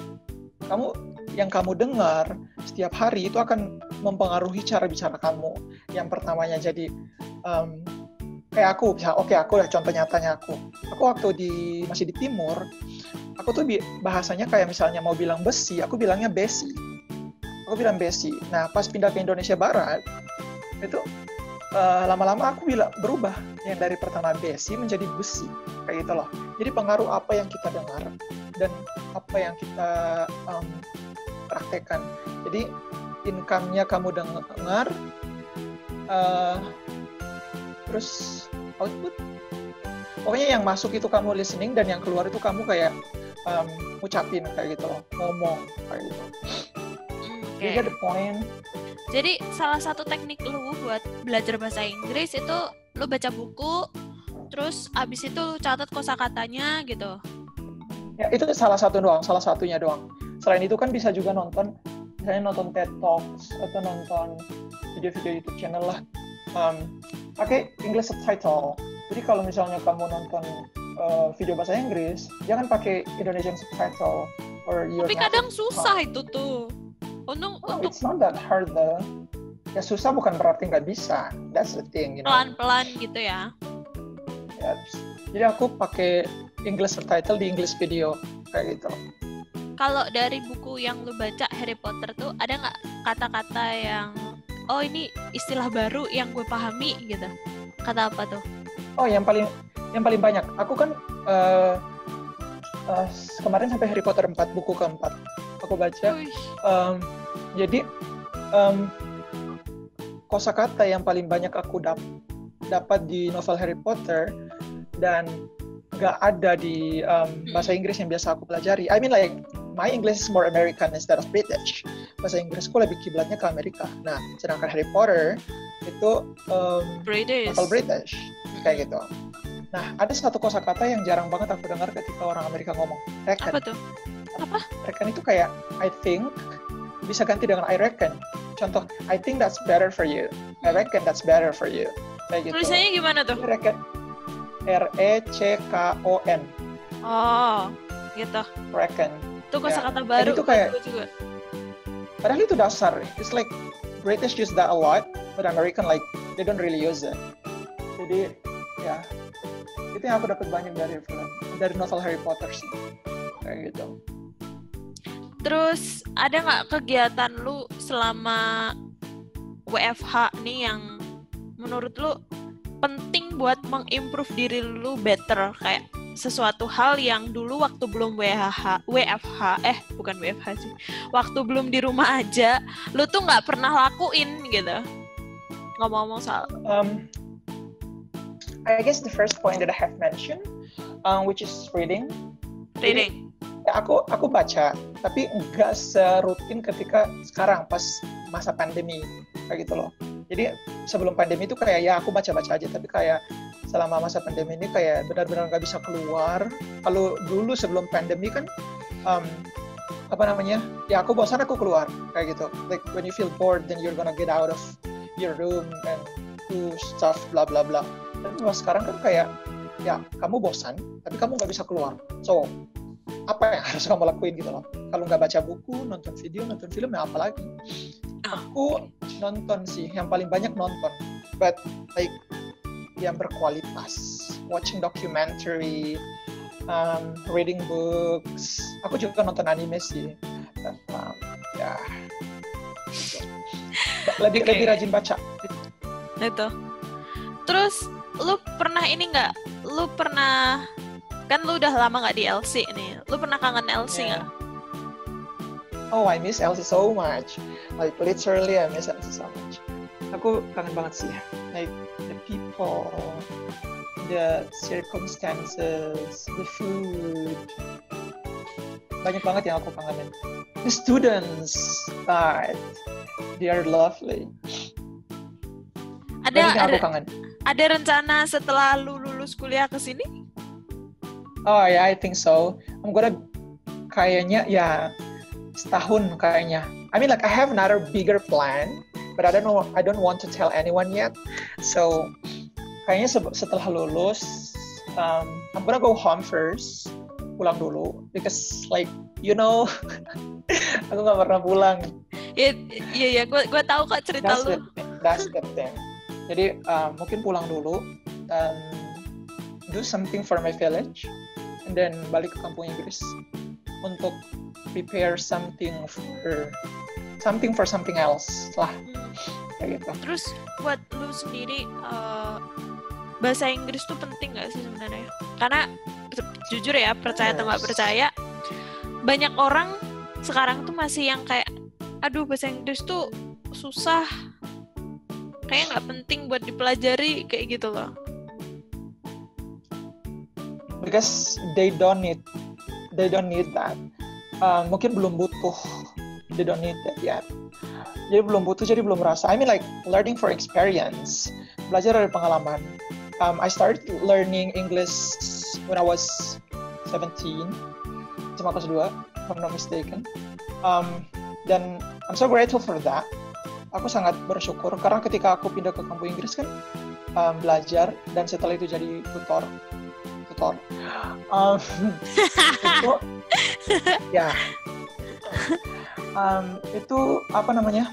Kamu 0.71 0.95
yang 1.35 1.51
kamu 1.51 1.75
dengar 1.75 2.31
setiap 2.63 2.95
hari 2.95 3.27
itu 3.27 3.39
akan 3.39 3.83
mempengaruhi 4.01 4.61
cara 4.65 4.89
bicara 4.89 5.17
kamu. 5.17 5.57
Yang 5.93 6.07
pertamanya 6.11 6.57
jadi 6.59 6.89
um, 7.45 7.81
kayak 8.51 8.77
aku, 8.77 8.99
bisa 8.99 9.15
oke 9.15 9.31
okay, 9.31 9.37
aku 9.39 9.61
lah 9.61 9.69
contoh 9.71 9.93
nyatanya 9.93 10.41
aku. 10.41 10.55
Aku 10.97 11.03
waktu 11.07 11.29
di 11.37 11.53
masih 11.87 12.11
di 12.11 12.15
timur, 12.17 12.57
aku 13.39 13.55
tuh 13.55 13.65
bahasanya 14.03 14.51
kayak 14.51 14.69
misalnya 14.69 15.01
mau 15.01 15.15
bilang 15.15 15.41
besi, 15.47 15.81
aku 15.81 15.95
bilangnya 15.97 16.29
besi. 16.29 16.69
Aku 17.71 17.79
bilang 17.79 18.01
besi. 18.01 18.35
Nah 18.51 18.67
pas 18.75 18.91
pindah 18.91 19.15
ke 19.15 19.23
Indonesia 19.23 19.55
Barat 19.55 20.03
itu 20.83 20.99
uh, 21.77 22.05
lama-lama 22.09 22.57
aku 22.57 22.67
bilang 22.67 22.91
berubah 22.99 23.37
yang 23.69 23.79
dari 23.79 23.95
pertama 24.01 24.35
besi 24.41 24.75
menjadi 24.75 25.07
besi 25.15 25.47
kayak 25.87 26.03
gitu 26.07 26.13
loh. 26.19 26.29
Jadi 26.59 26.71
pengaruh 26.75 27.09
apa 27.09 27.39
yang 27.39 27.47
kita 27.47 27.69
dengar 27.71 28.03
dan 28.59 28.71
apa 29.15 29.37
yang 29.39 29.55
kita 29.57 29.91
um, 30.51 30.67
praktekkan. 31.51 32.01
Jadi 32.47 32.67
income-nya 33.27 33.85
kamu 33.89 34.15
dengar, 34.15 34.87
uh, 36.09 36.59
terus 37.89 38.09
output. 38.79 39.15
Pokoknya 40.21 40.61
yang 40.61 40.63
masuk 40.63 40.93
itu 40.93 41.09
kamu 41.09 41.33
listening 41.33 41.73
dan 41.73 41.89
yang 41.89 42.05
keluar 42.05 42.29
itu 42.29 42.37
kamu 42.37 42.69
kayak 42.69 42.93
um, 43.49 43.67
ngucapin 44.05 44.45
kayak 44.53 44.77
gitu 44.77 44.85
loh, 44.85 45.01
ngomong 45.17 45.65
kayak 45.89 46.03
gitu. 46.07 46.25
Okay. 47.61 47.77
You 47.77 47.85
the 47.85 47.95
point? 48.01 48.45
Jadi 49.11 49.43
salah 49.57 49.81
satu 49.83 50.07
teknik 50.07 50.41
lu 50.45 50.73
buat 50.85 51.03
belajar 51.25 51.59
bahasa 51.59 51.83
Inggris 51.83 52.37
itu 52.37 52.59
lu 52.95 53.05
baca 53.09 53.29
buku, 53.33 53.89
terus 54.51 54.91
abis 54.99 55.31
itu 55.31 55.45
catat 55.63 55.89
kosakatanya 55.89 56.83
gitu 56.85 57.23
ya 58.21 58.29
itu 58.35 58.45
salah 58.53 58.77
satu 58.77 59.01
doang 59.01 59.23
salah 59.23 59.41
satunya 59.41 59.79
doang 59.81 60.11
selain 60.43 60.61
itu 60.61 60.75
kan 60.75 60.91
bisa 60.91 61.15
juga 61.15 61.33
nonton 61.33 61.73
misalnya 62.21 62.53
nonton 62.53 62.69
TED 62.77 62.91
Talks 63.01 63.51
atau 63.57 63.81
nonton 63.81 64.27
video-video 64.95 65.41
YouTube 65.41 65.59
channel 65.59 65.83
lah 65.83 65.99
um, 66.55 67.01
pakai 67.35 67.73
English 67.83 68.13
subtitle 68.13 68.77
jadi 69.11 69.21
kalau 69.27 69.43
misalnya 69.43 69.81
kamu 69.83 70.07
nonton 70.07 70.45
uh, 71.01 71.33
video 71.41 71.57
bahasa 71.57 71.75
Inggris 71.75 72.29
jangan 72.45 72.69
pakai 72.69 73.03
Indonesian 73.17 73.57
subtitle 73.57 74.29
or 74.69 74.87
your 74.87 75.09
tapi 75.09 75.17
kadang 75.17 75.49
susah 75.49 76.05
itu 76.05 76.21
tuh 76.29 76.69
Untung 77.31 77.63
Oh, 77.63 77.79
untuk 77.79 77.95
it's 77.95 78.03
not 78.03 78.19
that 78.19 78.35
hard 78.35 78.75
though. 78.75 78.99
Ya 79.71 79.87
susah 79.87 80.11
bukan 80.11 80.35
berarti 80.35 80.67
nggak 80.67 80.83
bisa. 80.83 81.31
That's 81.55 81.79
the 81.79 81.87
thing, 81.95 82.19
you 82.19 82.27
know. 82.27 82.35
pelan-pelan 82.35 82.91
gitu 82.99 83.21
ya. 83.23 83.55
Yes. 84.59 84.83
Jadi 85.31 85.45
aku 85.47 85.71
pakai 85.79 86.27
English 86.67 86.99
subtitle 86.99 87.39
di 87.39 87.55
English 87.55 87.79
video 87.79 88.19
kayak 88.51 88.83
gitu. 88.83 88.91
Kalau 89.81 90.05
dari 90.13 90.45
buku 90.45 90.77
yang 90.85 91.09
lu 91.09 91.17
baca 91.17 91.49
Harry 91.57 91.73
Potter 91.73 92.13
tuh 92.13 92.37
ada 92.37 92.53
nggak 92.53 92.77
kata-kata 93.09 93.65
yang 93.81 94.13
oh 94.69 94.85
ini 94.85 95.09
istilah 95.33 95.73
baru 95.73 96.05
yang 96.13 96.37
gue 96.37 96.45
pahami 96.45 97.01
gitu? 97.09 97.25
Kata 97.81 98.13
apa 98.13 98.29
tuh? 98.29 98.45
Oh, 99.01 99.09
yang 99.09 99.25
paling 99.25 99.49
yang 99.97 100.05
paling 100.05 100.21
banyak. 100.21 100.45
Aku 100.61 100.77
kan 100.77 100.93
eh 101.25 101.81
eh, 102.93 103.09
kemarin 103.41 103.73
sampai 103.73 103.89
Harry 103.89 104.05
Potter 104.05 104.29
4 104.29 104.37
buku 104.53 104.77
keempat. 104.77 105.17
Aku 105.65 105.81
baca. 105.81 106.09
Em, 106.61 106.95
jadi 107.57 107.81
em, 108.53 108.85
kosakata 110.29 110.85
yang 110.85 111.01
paling 111.01 111.25
banyak 111.25 111.57
aku 111.57 111.81
dap- 111.81 112.05
dapat 112.69 113.09
di 113.09 113.33
novel 113.33 113.57
Harry 113.57 113.79
Potter 113.81 114.29
dan 115.01 115.25
nggak 115.97 116.21
ada 116.21 116.53
di 116.53 117.01
em, 117.01 117.49
bahasa 117.57 117.73
Inggris 117.73 117.97
yang 117.97 118.13
biasa 118.13 118.37
aku 118.37 118.45
pelajari. 118.45 118.85
I 118.93 119.01
mean 119.01 119.09
like 119.09 119.33
my 119.75 119.89
English 119.91 120.21
is 120.25 120.29
more 120.33 120.47
American 120.47 120.93
instead 120.95 121.19
of 121.19 121.27
British. 121.35 121.83
Bahasa 122.19 122.43
Inggrisku 122.43 122.77
lebih 122.79 122.97
kiblatnya 123.03 123.39
ke 123.39 123.47
Amerika. 123.47 123.87
Nah, 124.05 124.19
sedangkan 124.39 124.69
Harry 124.69 124.87
Potter 124.93 125.41
itu 125.89 126.11
em, 126.51 126.85
British. 127.05 127.57
British 127.69 128.13
kayak 128.61 128.89
gitu. 128.89 129.01
Nah, 129.71 129.95
ada 130.03 130.13
satu 130.13 130.43
kosakata 130.43 130.83
yang 130.83 131.07
jarang 131.07 131.31
banget 131.31 131.55
aku 131.55 131.71
dengar 131.71 131.89
ketika 131.95 132.23
orang 132.27 132.45
Amerika 132.51 132.75
ngomong. 132.75 132.99
Reckon. 133.25 133.55
Apa 133.55 133.61
tuh? 133.73 133.77
Reckon 134.89 135.15
itu 135.15 135.23
kayak 135.23 135.49
I 135.79 135.89
think 136.03 136.29
bisa 137.07 137.23
ganti 137.25 137.47
dengan 137.47 137.65
I 137.71 137.79
reckon. 137.79 138.19
Contoh, 138.59 138.85
I 139.09 139.17
think 139.17 139.41
that's 139.41 139.57
better 139.65 139.89
for 139.89 140.05
you. 140.05 140.29
I 140.67 140.75
reckon 140.77 141.01
that's 141.07 141.25
better 141.25 141.55
for 141.55 141.71
you. 141.71 141.89
Kayak 142.29 142.51
gitu. 142.51 142.55
Tulisannya 142.61 142.89
gimana 142.93 143.21
tuh? 143.25 143.39
Reckon. 143.41 143.77
R 144.69 144.93
E 145.01 145.25
C 145.33 145.57
K 145.73 145.75
O 146.05 146.21
N. 146.29 146.45
Oh, 147.01 147.73
gitu. 148.13 148.45
Reckon. 148.77 149.30
Itu 149.51 149.59
Ya. 149.59 149.63
kosakata 149.67 150.01
baru 150.07 150.31
itu 150.31 150.45
kayak- 150.47 150.71
juga. 150.87 151.05
Padahal 152.23 152.41
itu 152.47 152.55
dasar. 152.55 152.93
It's 153.19 153.35
like 153.35 153.51
British 154.07 154.39
use 154.39 154.55
that 154.55 154.71
a 154.71 154.77
lot, 154.77 155.11
but 155.35 155.43
American 155.43 155.91
like 155.91 156.05
they 156.39 156.47
don't 156.47 156.61
really 156.61 156.79
use 156.79 157.03
it. 157.03 157.19
Jadi 157.99 158.31
ya 158.81 159.03
itu 159.99 160.05
yang 160.07 160.23
aku 160.23 160.31
dapat 160.31 160.47
banyak 160.49 160.73
dari 160.79 161.03
film 161.03 161.27
dari 161.59 161.75
novel 161.75 161.99
Harry 161.99 162.21
Potter 162.23 162.49
sih. 162.55 162.69
Kayak 163.43 163.75
gitu. 163.75 163.99
Terus 165.43 166.07
ada 166.15 166.37
nggak 166.39 166.65
kegiatan 166.71 167.33
lu 167.43 167.67
selama 167.83 168.71
WFH 169.67 170.31
nih 170.47 170.71
yang 170.71 171.01
menurut 171.59 171.97
lu 171.99 172.15
penting 172.81 173.37
buat 173.37 173.61
mengimprove 173.69 174.31
diri 174.37 174.63
lu 174.65 174.97
better 174.97 175.53
kayak 175.61 175.85
sesuatu 176.21 176.69
hal 176.69 177.01
yang 177.01 177.33
dulu 177.33 177.65
waktu 177.65 177.89
belum 177.89 178.21
WFH, 178.21 178.85
WFH 178.85 179.41
eh 179.65 179.81
bukan 179.97 180.21
WFH 180.21 180.61
sih, 180.61 180.73
waktu 181.17 181.41
belum 181.41 181.73
di 181.73 181.81
rumah 181.81 182.21
aja, 182.21 182.61
lu 182.93 183.09
tuh 183.09 183.25
nggak 183.25 183.49
pernah 183.49 183.89
lakuin 183.89 184.45
gitu. 184.53 184.85
Ngomong-ngomong 185.81 186.21
soal 186.21 186.45
Um, 186.69 187.09
I 188.69 188.85
guess 188.85 189.01
the 189.01 189.09
first 189.09 189.41
point 189.41 189.65
that 189.65 189.73
I 189.73 189.77
have 189.81 189.97
mentioned, 189.97 190.45
um, 191.09 191.25
which 191.25 191.41
is 191.41 191.73
reading. 191.73 192.13
reading. 192.85 193.33
Ya, 193.65 193.81
aku 193.81 194.05
aku 194.13 194.29
baca, 194.29 194.77
tapi 195.01 195.29
nggak 195.33 195.73
serutin 195.73 196.61
ketika 196.61 197.09
sekarang 197.25 197.65
pas 197.73 197.83
masa 198.29 198.53
pandemi 198.53 199.01
kayak 199.49 199.65
gitu 199.65 199.81
loh. 199.81 199.91
Jadi 200.31 200.55
sebelum 200.87 201.19
pandemi 201.19 201.51
itu 201.51 201.59
kayak 201.59 201.83
ya 201.83 201.99
aku 201.99 202.15
baca-baca 202.15 202.55
aja, 202.55 202.67
tapi 202.71 202.87
kayak 202.87 203.19
selama 203.67 204.07
masa 204.07 204.23
pandemi 204.23 204.55
ini 204.55 204.71
kayak 204.71 205.11
benar-benar 205.11 205.51
nggak 205.51 205.63
bisa 205.67 205.83
keluar. 205.83 206.47
Kalau 206.87 207.19
dulu 207.27 207.59
sebelum 207.59 207.91
pandemi 207.91 208.31
kan 208.31 208.47
um, 209.05 209.27
apa 210.15 210.23
namanya? 210.31 210.63
Ya 210.87 211.03
aku 211.03 211.19
bosan 211.19 211.43
aku 211.43 211.59
keluar 211.59 211.91
kayak 212.15 212.39
gitu. 212.39 212.47
Like 212.71 212.83
when 212.95 213.03
you 213.03 213.15
feel 213.15 213.31
bored, 213.43 213.67
then 213.67 213.83
you're 213.83 213.95
gonna 213.95 214.15
get 214.15 214.31
out 214.31 214.55
of 214.55 214.61
your 215.19 215.35
room 215.35 215.67
and 215.87 216.01
do 216.47 216.71
stuff 216.79 217.19
bla 217.35 217.43
bla 217.43 217.67
bla. 217.67 217.83
Tapi 218.23 218.35
kalau 218.39 218.55
sekarang 218.55 218.83
kan 218.87 218.97
kayak 219.03 219.27
ya 219.83 219.99
kamu 220.23 220.39
bosan, 220.39 220.79
tapi 221.03 221.19
kamu 221.19 221.35
nggak 221.43 221.51
bisa 221.51 221.67
keluar. 221.67 221.99
So 222.23 222.47
apa 223.27 223.59
yang 223.59 223.65
harus 223.67 223.85
kamu 223.87 224.05
lakuin 224.07 224.35
gitu 224.39 224.51
loh 224.51 224.65
kalau 224.91 225.05
nggak 225.07 225.21
baca 225.23 225.39
buku 225.43 225.75
nonton 225.87 226.15
video 226.19 226.47
nonton 226.47 226.71
film 226.71 226.95
ya 226.95 227.03
apa 227.07 227.17
lagi 227.19 227.43
aku 228.29 228.91
nonton 229.21 229.65
sih 229.65 229.89
yang 229.93 230.09
paling 230.11 230.29
banyak 230.29 230.53
nonton 230.57 230.93
but 231.41 231.57
like 231.97 232.13
yang 233.01 233.17
berkualitas 233.17 234.21
watching 234.49 234.81
documentary 234.81 235.97
um, 236.69 237.17
reading 237.33 237.61
books 237.65 238.61
aku 238.85 239.01
juga 239.01 239.25
nonton 239.25 239.49
anime 239.49 239.81
sih 239.81 240.13
Dan, 240.61 240.77
um, 240.93 241.17
ya 241.57 241.73
lebih 244.25 244.45
Oke. 244.45 244.51
lebih 244.53 244.65
rajin 244.69 244.91
baca 244.93 245.17
itu. 246.21 246.47
Terus 247.49 247.89
lu 248.21 248.37
pernah 248.61 248.85
ini 248.85 249.09
nggak? 249.09 249.33
Lu 249.65 249.89
pernah 249.97 250.63
kan 251.27 251.41
lu 251.47 251.57
udah 251.57 251.73
lama 251.73 252.05
nggak 252.07 252.17
di 252.19 252.25
LC 252.29 252.69
nih. 252.77 253.01
Lu 253.09 253.17
pernah 253.17 253.41
kangen 253.41 253.67
LC 253.67 254.05
Yeah. 254.05 254.21
nggak? 254.21 254.27
Oh, 255.91 256.07
I 256.07 256.23
miss 256.23 256.39
Elsie 256.39 256.63
so 256.63 256.95
much. 256.95 257.35
Like 257.81 257.97
literally, 257.97 258.61
I 258.61 258.69
miss 258.69 258.93
Elsie 258.93 259.09
so 259.09 259.25
much. 259.25 259.57
Aku 260.13 260.45
kangen 260.53 260.77
banget 260.77 261.01
sih. 261.01 261.13
Like 261.57 261.73
the 261.97 262.13
people, 262.29 262.93
the 264.13 264.45
circumstances, 264.53 266.29
the 266.29 266.45
food. 266.61 267.41
Banyak 269.01 269.25
banget 269.25 269.49
yang 269.49 269.65
aku 269.65 269.73
kangenin. 269.73 270.13
The 270.61 270.69
students, 270.69 271.57
but 272.05 272.53
they 273.41 273.49
are 273.49 273.65
lovely. 273.65 274.29
Ada 276.29 276.37
Banyak 276.37 276.37
yang 276.37 276.53
ada, 276.61 276.77
aku 276.77 276.85
kangen. 276.85 277.05
ada 277.49 277.65
rencana 277.81 278.17
setelah 278.29 278.77
lu 278.77 279.01
lulus 279.01 279.33
kuliah 279.33 279.65
ke 279.65 279.81
sini? 279.81 280.05
Oh 281.49 281.65
yeah, 281.65 281.89
I 281.89 281.97
think 281.97 282.13
so. 282.13 282.61
I'm 282.85 282.93
gonna 282.93 283.17
kayaknya 283.89 284.45
ya 284.45 284.93
setahun 285.57 286.21
kayaknya. 286.21 286.61
I 286.93 286.99
mean 286.99 287.09
like 287.09 287.23
I 287.25 287.31
have 287.31 287.51
another 287.51 287.79
bigger 287.79 288.19
plan, 288.19 288.83
but 289.15 289.25
I 289.25 289.31
don't 289.31 289.45
know. 289.45 289.63
I 289.79 289.83
don't 289.83 290.03
want 290.03 290.19
to 290.25 290.29
tell 290.29 290.51
anyone 290.51 290.91
yet. 290.91 291.15
So 291.63 292.11
kayaknya 292.91 293.09
se- 293.15 293.37
setelah 293.47 293.71
lulus, 293.71 294.51
um, 294.99 295.43
I'm 295.55 295.63
gonna 295.63 295.79
go 295.79 295.95
home 295.95 296.23
first, 296.23 296.91
pulang 297.39 297.63
dulu, 297.63 298.11
because 298.11 298.67
like 298.75 298.91
you 299.23 299.39
know, 299.39 299.71
aku 300.91 300.99
nggak 300.99 301.19
pernah 301.23 301.41
pulang. 301.41 301.79
Iya 302.35 302.59
iya 302.95 303.09
ya, 303.21 303.23
gue 303.27 303.47
gue 303.47 303.63
tahu 303.63 303.83
kok 303.87 304.03
cerita 304.03 304.35
That's 304.35 304.45
lu. 304.47 304.51
the 304.75 304.83
that's 304.99 305.27
the 305.31 305.43
thing. 305.55 305.75
Jadi 306.27 306.63
um, 306.67 306.99
mungkin 306.99 307.23
pulang 307.23 307.47
dulu 307.47 307.83
dan 308.27 308.55
do 309.71 309.83
something 309.87 310.27
for 310.27 310.43
my 310.43 310.51
village, 310.51 311.07
and 311.67 311.75
then 311.79 311.95
balik 312.11 312.35
ke 312.35 312.39
kampung 312.43 312.71
Inggris 312.71 312.99
untuk 313.83 314.15
prepare 314.75 315.17
something 315.17 315.75
for 315.89 316.51
something 317.21 317.53
for 317.53 317.69
something 317.69 317.97
else 318.01 318.51
lah 318.57 318.73
Hmm. 318.73 319.13
kayak 319.61 319.81
gitu. 319.81 319.91
Terus 320.05 320.25
buat 320.61 320.81
lu 320.97 321.13
sendiri 321.13 321.69
eh, 321.69 322.37
bahasa 323.21 323.53
Inggris 323.53 323.85
tuh 323.85 324.01
penting 324.01 324.33
gak 324.33 324.49
sih 324.53 324.65
sebenarnya? 324.65 325.05
Karena 325.37 325.69
jujur 326.49 326.75
ya 326.75 326.97
percaya 326.97 327.31
atau 327.37 327.47
nggak 327.47 327.61
Yes. 327.63 327.67
percaya, 327.69 328.07
banyak 329.05 329.33
orang 329.37 329.77
sekarang 330.21 330.65
tuh 330.65 330.75
masih 330.75 331.13
yang 331.13 331.23
kayak, 331.29 331.47
aduh 332.01 332.25
bahasa 332.27 332.49
Inggris 332.51 332.83
tuh 332.83 333.13
susah, 333.53 334.09
kayak 335.47 335.71
nggak 335.71 335.85
penting 335.87 336.21
buat 336.27 336.43
dipelajari 336.43 337.29
kayak 337.29 337.61
gitu 337.61 337.71
loh. 337.71 337.93
Because 340.81 341.37
they 341.55 341.69
don't 341.71 342.01
need 342.01 342.19
they 342.97 343.07
don't 343.07 343.29
need 343.29 343.53
that. 343.53 343.77
Uh, 344.41 344.65
mungkin 344.67 344.97
belum 344.97 345.21
butuh. 345.21 345.57
They 346.41 346.49
don't 346.49 346.65
need 346.65 346.81
that 346.89 346.97
yet. 347.05 347.21
Jadi 348.09 348.25
belum 348.25 348.49
butuh, 348.49 348.65
jadi 348.65 348.81
belum 348.81 349.05
merasa. 349.05 349.29
I 349.29 349.37
mean 349.37 349.45
like 349.45 349.61
learning 349.85 350.17
for 350.17 350.33
experience. 350.33 351.29
Belajar 351.69 351.93
dari 351.93 352.09
pengalaman. 352.09 352.65
Um, 353.21 353.37
I 353.45 353.53
started 353.53 353.85
learning 354.01 354.57
English 354.57 354.89
when 355.69 355.77
I 355.77 355.85
was 355.85 356.09
17. 356.97 357.45
Cuma 358.41 358.57
kelas 358.57 358.65
2, 358.73 358.73
if 358.73 359.29
I'm 359.29 359.37
not 359.37 359.53
mistaken. 359.53 360.09
Um, 360.65 361.05
dan 361.45 361.77
I'm 362.09 362.17
so 362.17 362.25
grateful 362.25 362.57
for 362.57 362.81
that. 362.89 363.05
Aku 363.77 363.93
sangat 363.93 364.17
bersyukur 364.25 364.73
karena 364.81 365.05
ketika 365.05 365.37
aku 365.37 365.53
pindah 365.53 365.77
ke 365.77 365.85
kampung 365.85 366.09
Inggris 366.09 366.41
kan 366.41 366.49
um, 367.21 367.37
belajar 367.45 367.93
dan 368.17 368.25
setelah 368.25 368.57
itu 368.57 368.65
jadi 368.65 369.05
tutor 369.13 369.45
tutor 370.33 370.55
um, 371.31 371.61
itu 372.67 372.93
ya 374.11 374.35
um, 376.17 376.59
itu 376.75 377.23
apa 377.35 377.51
namanya? 377.55 377.91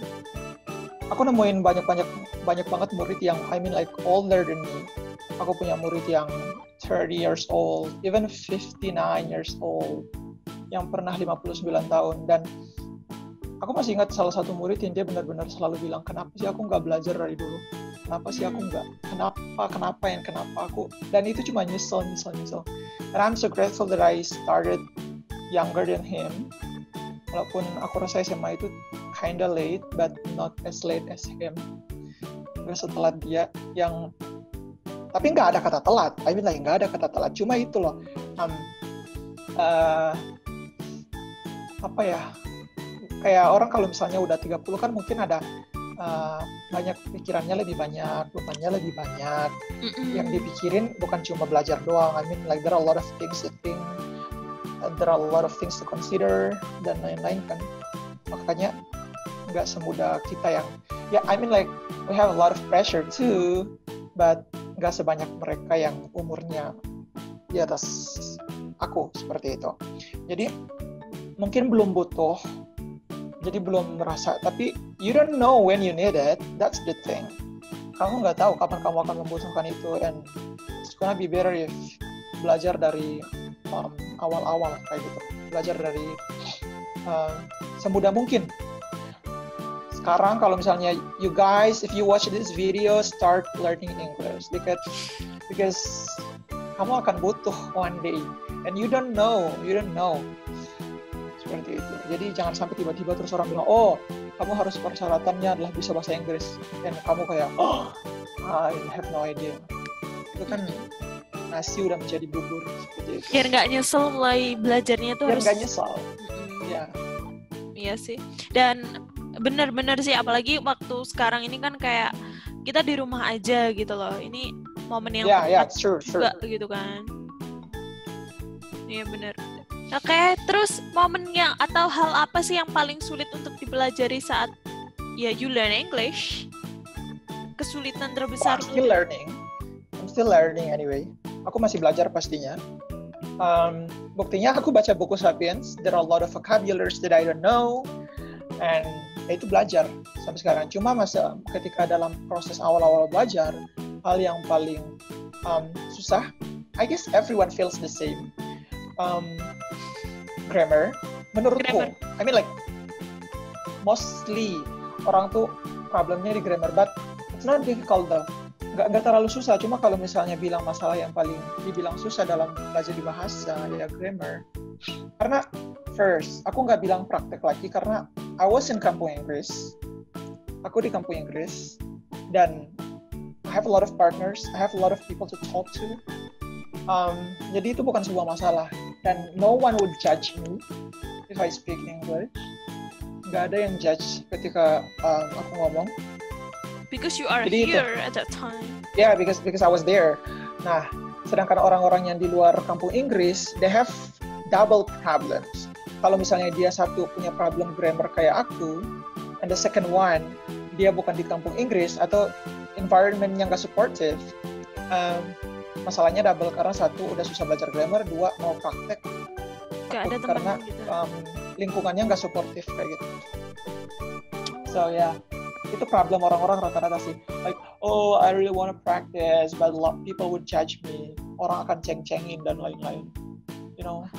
Aku 1.13 1.23
nemuin 1.23 1.63
banyak-banyak 1.63 2.07
banyak 2.43 2.67
banget 2.67 2.89
murid 2.95 3.19
yang 3.23 3.39
I 3.51 3.59
mean 3.59 3.71
like 3.71 3.91
older 4.03 4.43
than 4.43 4.59
me. 4.63 4.87
Aku 5.39 5.53
punya 5.55 5.77
murid 5.77 6.03
yang 6.09 6.27
30 6.81 7.13
years 7.13 7.43
old, 7.49 7.93
even 8.01 8.25
59 8.25 8.81
years 9.29 9.53
old, 9.61 10.09
yang 10.73 10.89
pernah 10.89 11.13
59 11.13 11.63
tahun. 11.87 12.15
Dan 12.25 12.41
aku 13.61 13.71
masih 13.71 13.97
ingat 13.97 14.11
salah 14.11 14.33
satu 14.33 14.51
murid 14.51 14.81
yang 14.81 14.97
dia 14.97 15.05
benar-benar 15.05 15.47
selalu 15.47 15.89
bilang 15.89 16.01
kenapa 16.03 16.33
sih 16.35 16.49
aku 16.49 16.65
nggak 16.65 16.83
belajar 16.83 17.13
dari 17.15 17.37
dulu? 17.37 17.57
Kenapa 18.07 18.27
sih 18.31 18.47
aku 18.47 18.59
nggak 18.71 18.85
kenapa 19.11 19.63
kenapa 19.67 20.05
yang 20.07 20.23
kenapa 20.23 20.57
aku? 20.71 20.87
Dan 21.11 21.27
itu 21.27 21.43
cuma 21.51 21.67
nyesel 21.67 22.03
nyesel 22.07 22.31
nyesel. 22.35 22.61
And 23.15 23.19
I'm 23.23 23.35
so 23.39 23.47
grateful 23.47 23.87
that 23.91 24.03
I 24.03 24.23
started 24.23 24.79
younger 25.51 25.87
than 25.87 26.03
him 26.03 26.51
walaupun 27.33 27.63
aku 27.83 27.95
rasa 28.03 28.23
SMA 28.23 28.55
itu 28.55 28.71
kinda 29.15 29.47
late 29.47 29.83
but 29.95 30.15
not 30.37 30.55
as 30.63 30.81
late 30.87 31.05
as 31.11 31.23
him 31.27 31.53
Terus 32.67 32.83
setelah 32.83 33.15
dia 33.15 33.47
yang 33.79 34.11
tapi 35.15 35.31
nggak 35.31 35.55
ada 35.55 35.59
kata 35.63 35.79
telat 35.87 36.13
I 36.27 36.35
mean 36.35 36.43
like 36.43 36.59
nggak 36.59 36.83
ada 36.83 36.87
kata 36.91 37.07
telat 37.07 37.31
cuma 37.31 37.55
itu 37.55 37.79
loh 37.79 38.03
um, 38.35 38.51
uh, 39.55 40.13
apa 41.79 42.01
ya 42.03 42.21
kayak 43.23 43.45
orang 43.49 43.69
kalau 43.71 43.87
misalnya 43.87 44.19
udah 44.19 44.37
30 44.37 44.61
kan 44.77 44.91
mungkin 44.91 45.17
ada 45.23 45.39
uh, 45.97 46.41
banyak 46.69 46.97
pikirannya 47.13 47.55
lebih 47.63 47.75
banyak, 47.77 48.29
bebannya 48.31 48.69
lebih 48.77 48.93
banyak. 48.93 49.49
Mm-mm. 49.81 50.13
Yang 50.13 50.27
dipikirin 50.39 50.85
bukan 51.01 51.21
cuma 51.25 51.43
belajar 51.49 51.81
doang. 51.83 52.13
I 52.15 52.23
mean 52.29 52.43
like 52.45 52.61
there 52.61 52.73
are 52.73 52.81
a 52.81 52.85
lot 52.85 52.97
of 52.97 53.05
things 53.17 53.41
think, 53.63 53.77
uh, 53.77 53.86
there 54.95 55.11
are 55.11 55.19
a 55.19 55.29
lot 55.31 55.43
of 55.43 55.51
things 55.59 55.75
to 55.81 55.85
consider 55.85 56.55
dan 56.87 56.95
lain-lain 57.03 57.43
kan. 57.51 57.59
Makanya 58.31 58.71
nggak 59.51 59.67
semudah 59.67 60.19
kita 60.27 60.59
yang 60.59 60.67
ya 61.11 61.23
I 61.27 61.35
mean 61.35 61.51
like 61.51 61.67
we 62.07 62.15
have 62.15 62.31
a 62.31 62.37
lot 62.37 62.55
of 62.55 62.59
pressure 62.71 63.03
too, 63.07 63.75
but 64.15 64.47
nggak 64.79 64.95
sebanyak 64.95 65.27
mereka 65.43 65.75
yang 65.75 66.07
umurnya 66.15 66.71
di 67.51 67.59
atas 67.59 67.83
aku 68.79 69.11
seperti 69.15 69.59
itu. 69.59 69.71
Jadi 70.31 70.45
mungkin 71.37 71.69
belum 71.69 71.93
butuh 71.93 72.39
jadi 73.45 73.63
belum 73.63 74.01
merasa 74.01 74.35
tapi 74.43 74.75
you 74.99 75.15
don't 75.15 75.39
know 75.39 75.55
when 75.55 75.79
you 75.79 75.95
need 75.95 76.19
it 76.19 76.41
that's 76.59 76.81
the 76.83 76.97
thing 77.07 77.23
kamu 77.95 78.25
nggak 78.25 78.37
tahu 78.37 78.59
kapan 78.59 78.79
kamu 78.83 78.97
akan 79.07 79.15
membutuhkan 79.23 79.65
itu 79.69 79.91
and 80.03 80.17
it's 80.81 80.97
gonna 80.99 81.15
be 81.15 81.29
better 81.29 81.55
if 81.55 81.71
belajar 82.41 82.77
dari 82.77 83.21
um, 83.73 83.93
awal-awal 84.23 84.75
kayak 84.89 85.01
gitu. 85.01 85.19
Belajar 85.49 85.75
dari 85.77 86.07
uh, 87.05 87.33
semudah 87.81 88.11
mungkin. 88.11 88.49
Sekarang 89.93 90.39
kalau 90.39 90.55
misalnya 90.55 90.95
you 91.19 91.33
guys 91.33 91.83
if 91.83 91.91
you 91.91 92.07
watch 92.07 92.29
this 92.31 92.53
video 92.55 93.03
start 93.03 93.43
learning 93.59 93.91
English. 93.99 94.47
Because 94.49 94.81
because 95.51 95.79
kamu 96.77 97.03
akan 97.03 97.19
butuh 97.19 97.55
one 97.75 97.99
day. 98.05 98.17
And 98.67 98.75
you 98.75 98.91
don't 98.91 99.11
know 99.11 99.51
you 99.63 99.75
don't 99.75 99.91
know. 99.95 100.19
Seperti 101.43 101.79
itu. 101.79 101.93
Jadi 102.11 102.25
jangan 102.35 102.53
sampai 102.55 102.75
tiba-tiba 102.75 103.15
terus 103.15 103.31
orang 103.31 103.47
bilang, 103.47 103.67
oh 103.69 103.95
kamu 104.35 104.51
harus 104.53 104.75
persyaratannya 104.77 105.49
adalah 105.55 105.71
bisa 105.73 105.95
bahasa 105.95 106.13
Inggris, 106.13 106.59
dan 106.85 106.93
kamu 107.07 107.25
kayak, 107.25 107.49
oh 107.57 107.89
I 108.43 108.75
have 108.93 109.07
no 109.09 109.23
idea. 109.23 109.55
Itu 110.35 110.45
kan 110.45 110.61
nasi 111.57 111.89
udah 111.89 111.97
menjadi 111.97 112.29
bubur 112.29 112.61
seperti 112.85 113.11
itu. 113.17 113.27
Biar 113.33 113.45
nggak 113.49 113.65
nyesel 113.73 114.03
mulai 114.13 114.53
belajarnya 114.53 115.13
tuh 115.17 115.25
Biar 115.25 115.33
harus. 115.33 115.45
nggak 115.49 115.57
nyesal. 115.65 115.91
Mm-mm. 115.97 116.69
Ya, 116.69 116.83
Iya 117.73 117.93
sih. 117.97 118.17
Dan 118.53 118.85
benar-benar 119.41 119.97
sih 120.05 120.13
apalagi 120.13 120.61
waktu 120.61 120.97
sekarang 121.09 121.41
ini 121.45 121.57
kan 121.57 121.73
kayak 121.81 122.13
kita 122.61 122.85
di 122.85 122.93
rumah 123.01 123.25
aja 123.33 123.73
gitu 123.73 123.93
loh. 123.97 124.13
Ini 124.21 124.53
momen 124.85 125.17
yang 125.17 125.25
ya, 125.25 125.49
ya, 125.49 125.61
tepat 125.65 125.73
sure, 125.81 125.99
sure. 126.05 126.21
juga 126.21 126.31
gitu 126.45 126.67
kan. 126.69 127.01
Iya 128.85 129.03
benar. 129.09 129.33
Oke, 129.95 130.35
terus 130.45 130.83
momen 130.91 131.31
yang 131.31 131.55
atau 131.63 131.87
hal 131.87 132.11
apa 132.27 132.43
sih 132.43 132.59
yang 132.59 132.67
paling 132.75 132.99
sulit 132.99 133.27
untuk 133.31 133.55
dipelajari 133.57 134.19
saat 134.19 134.51
ya 135.15 135.33
you 135.33 135.49
learn 135.49 135.71
English? 135.73 136.45
Kesulitan 137.57 138.13
terbesar 138.13 138.61
I'm 138.61 138.69
still 138.69 138.85
learning. 138.85 139.27
I'm 139.97 140.07
still 140.11 140.29
learning 140.29 140.69
anyway. 140.69 141.07
Aku 141.47 141.63
masih 141.63 141.79
belajar 141.79 142.11
pastinya. 142.11 142.59
Um, 143.39 143.87
buktinya 144.13 144.53
aku 144.53 144.69
baca 144.69 144.91
buku 144.91 145.15
Sapiens. 145.15 145.79
There 145.79 145.95
are 145.95 146.03
a 146.03 146.05
lot 146.05 146.21
of 146.21 146.29
vocabularies 146.35 146.99
that 147.01 147.15
I 147.15 147.23
don't 147.23 147.41
know. 147.41 147.87
And 148.59 148.85
ya 149.31 149.39
itu 149.39 149.47
belajar 149.47 149.87
sampai 150.27 150.39
sekarang. 150.43 150.65
Cuma 150.73 150.91
masa 150.91 151.39
ketika 151.55 151.87
dalam 151.87 152.15
proses 152.27 152.59
awal-awal 152.59 153.07
belajar, 153.07 153.55
hal 154.03 154.17
yang 154.17 154.43
paling 154.49 154.81
um, 155.47 155.71
susah, 155.95 156.31
I 156.75 156.85
guess 156.85 157.07
everyone 157.15 157.53
feels 157.53 157.79
the 157.79 157.89
same. 157.89 158.33
Um, 158.97 159.37
grammar, 160.49 160.91
menurutku, 161.37 161.63
Grammar. 161.63 161.93
I 162.17 162.21
mean 162.25 162.33
like 162.33 162.49
mostly 163.85 164.57
orang 165.05 165.29
tuh 165.29 165.47
problemnya 165.93 166.35
di 166.35 166.41
grammar, 166.41 166.73
but 166.73 166.91
it's 167.35 167.45
not 167.45 167.63
difficult 167.63 168.09
though. 168.09 168.25
Nggak, 168.77 168.93
nggak 168.93 169.05
terlalu 169.09 169.25
susah, 169.25 169.57
cuma 169.57 169.81
kalau 169.81 169.97
misalnya 169.97 170.37
bilang 170.37 170.61
masalah 170.61 170.93
yang 170.93 171.09
paling 171.09 171.33
dibilang 171.65 171.97
susah 171.97 172.29
dalam 172.29 172.53
belajar 172.53 172.93
di 172.93 173.01
bahasa, 173.01 173.57
ya 173.73 173.89
grammar. 173.89 174.45
Karena 175.17 175.41
first, 175.97 176.45
aku 176.45 176.61
nggak 176.61 176.85
bilang 176.85 177.09
praktek 177.09 177.41
lagi 177.41 177.73
karena 177.73 178.05
I 178.37 178.45
was 178.45 178.69
in 178.69 178.77
kampung 178.77 179.17
Inggris. 179.17 179.49
Aku 180.61 180.85
di 180.85 180.93
kampung 180.93 181.17
Inggris 181.17 181.81
dan 182.29 182.69
I 183.49 183.49
have 183.49 183.65
a 183.65 183.71
lot 183.73 183.81
of 183.81 183.97
partners, 183.97 184.45
I 184.53 184.61
have 184.61 184.77
a 184.77 184.79
lot 184.79 184.93
of 184.93 185.01
people 185.09 185.25
to 185.25 185.37
talk 185.49 185.65
to. 185.73 185.97
Um, 186.85 187.33
jadi 187.57 187.73
itu 187.73 187.81
bukan 187.81 188.05
sebuah 188.05 188.29
masalah 188.29 188.69
dan 189.01 189.33
no 189.33 189.57
one 189.57 189.73
would 189.81 189.97
judge 189.97 190.37
me 190.37 190.61
if 191.33 191.41
I 191.41 191.49
speak 191.49 191.81
English. 191.81 192.29
Nggak 193.33 193.43
ada 193.49 193.57
yang 193.57 193.81
judge 193.81 194.21
ketika 194.29 194.85
um, 195.01 195.25
aku 195.33 195.53
ngomong. 195.65 195.89
Because 196.89 197.19
you 197.19 197.27
are 197.27 197.43
Jadi 197.45 197.67
itu. 197.67 197.75
here 197.75 197.95
at 198.01 198.13
that 198.15 198.29
time. 198.31 198.63
Yeah, 198.95 199.13
because 199.13 199.39
because 199.43 199.61
I 199.61 199.69
was 199.69 199.83
there. 199.83 200.17
Nah, 200.65 200.87
sedangkan 201.29 201.59
orang-orang 201.59 202.09
yang 202.09 202.17
di 202.17 202.27
luar 202.27 202.55
kampung 202.65 202.91
Inggris, 202.95 203.53
they 203.61 203.69
have 203.69 203.89
double 204.49 204.87
problems. 205.03 205.69
Kalau 205.99 206.15
misalnya 206.17 206.53
dia 206.53 206.69
satu 206.69 207.09
punya 207.17 207.33
problem 207.33 207.73
grammar 207.73 208.09
kayak 208.13 208.47
aku, 208.47 208.81
and 209.41 209.49
the 209.49 209.57
second 209.57 209.87
one 209.89 210.23
dia 210.77 210.93
bukan 210.93 211.17
di 211.17 211.25
kampung 211.25 211.57
Inggris 211.57 211.97
atau 211.97 212.29
environment 212.77 213.33
yang 213.41 213.49
gak 213.49 213.65
supportive, 213.65 214.21
um, 214.93 215.33
masalahnya 215.81 216.21
double 216.21 216.53
karena 216.53 216.69
satu 216.69 217.17
udah 217.17 217.25
susah 217.25 217.49
belajar 217.49 217.73
grammar, 217.73 218.05
dua 218.05 218.29
mau 218.37 218.53
praktek 218.61 219.01
Gak 219.89 220.13
ada 220.13 220.17
karena 220.21 220.53
gitu. 220.61 220.83
um, 220.91 221.09
lingkungannya 221.57 222.03
nggak 222.05 222.21
supportive 222.21 222.67
kayak 222.69 222.87
gitu. 222.93 223.05
So 224.69 224.93
ya, 224.93 225.09
yeah, 225.09 225.13
itu 225.73 225.85
problem 225.89 226.21
orang-orang 226.23 226.61
rata-rata 226.63 226.97
sih. 227.01 227.15
Like, 227.43 227.57
oh 227.81 228.17
I 228.21 228.31
really 228.33 228.53
wanna 228.53 228.77
practice, 228.85 229.53
but 229.57 229.73
a 229.73 229.77
lot 229.77 229.99
people 230.05 230.29
would 230.29 230.45
judge 230.45 230.79
me. 230.85 231.17
Orang 231.37 231.65
akan 231.69 231.77
ceng-cengin 231.85 232.41
dan 232.45 232.57
lain-lain. 232.61 233.09
You 233.77 233.85
know, 233.85 234.09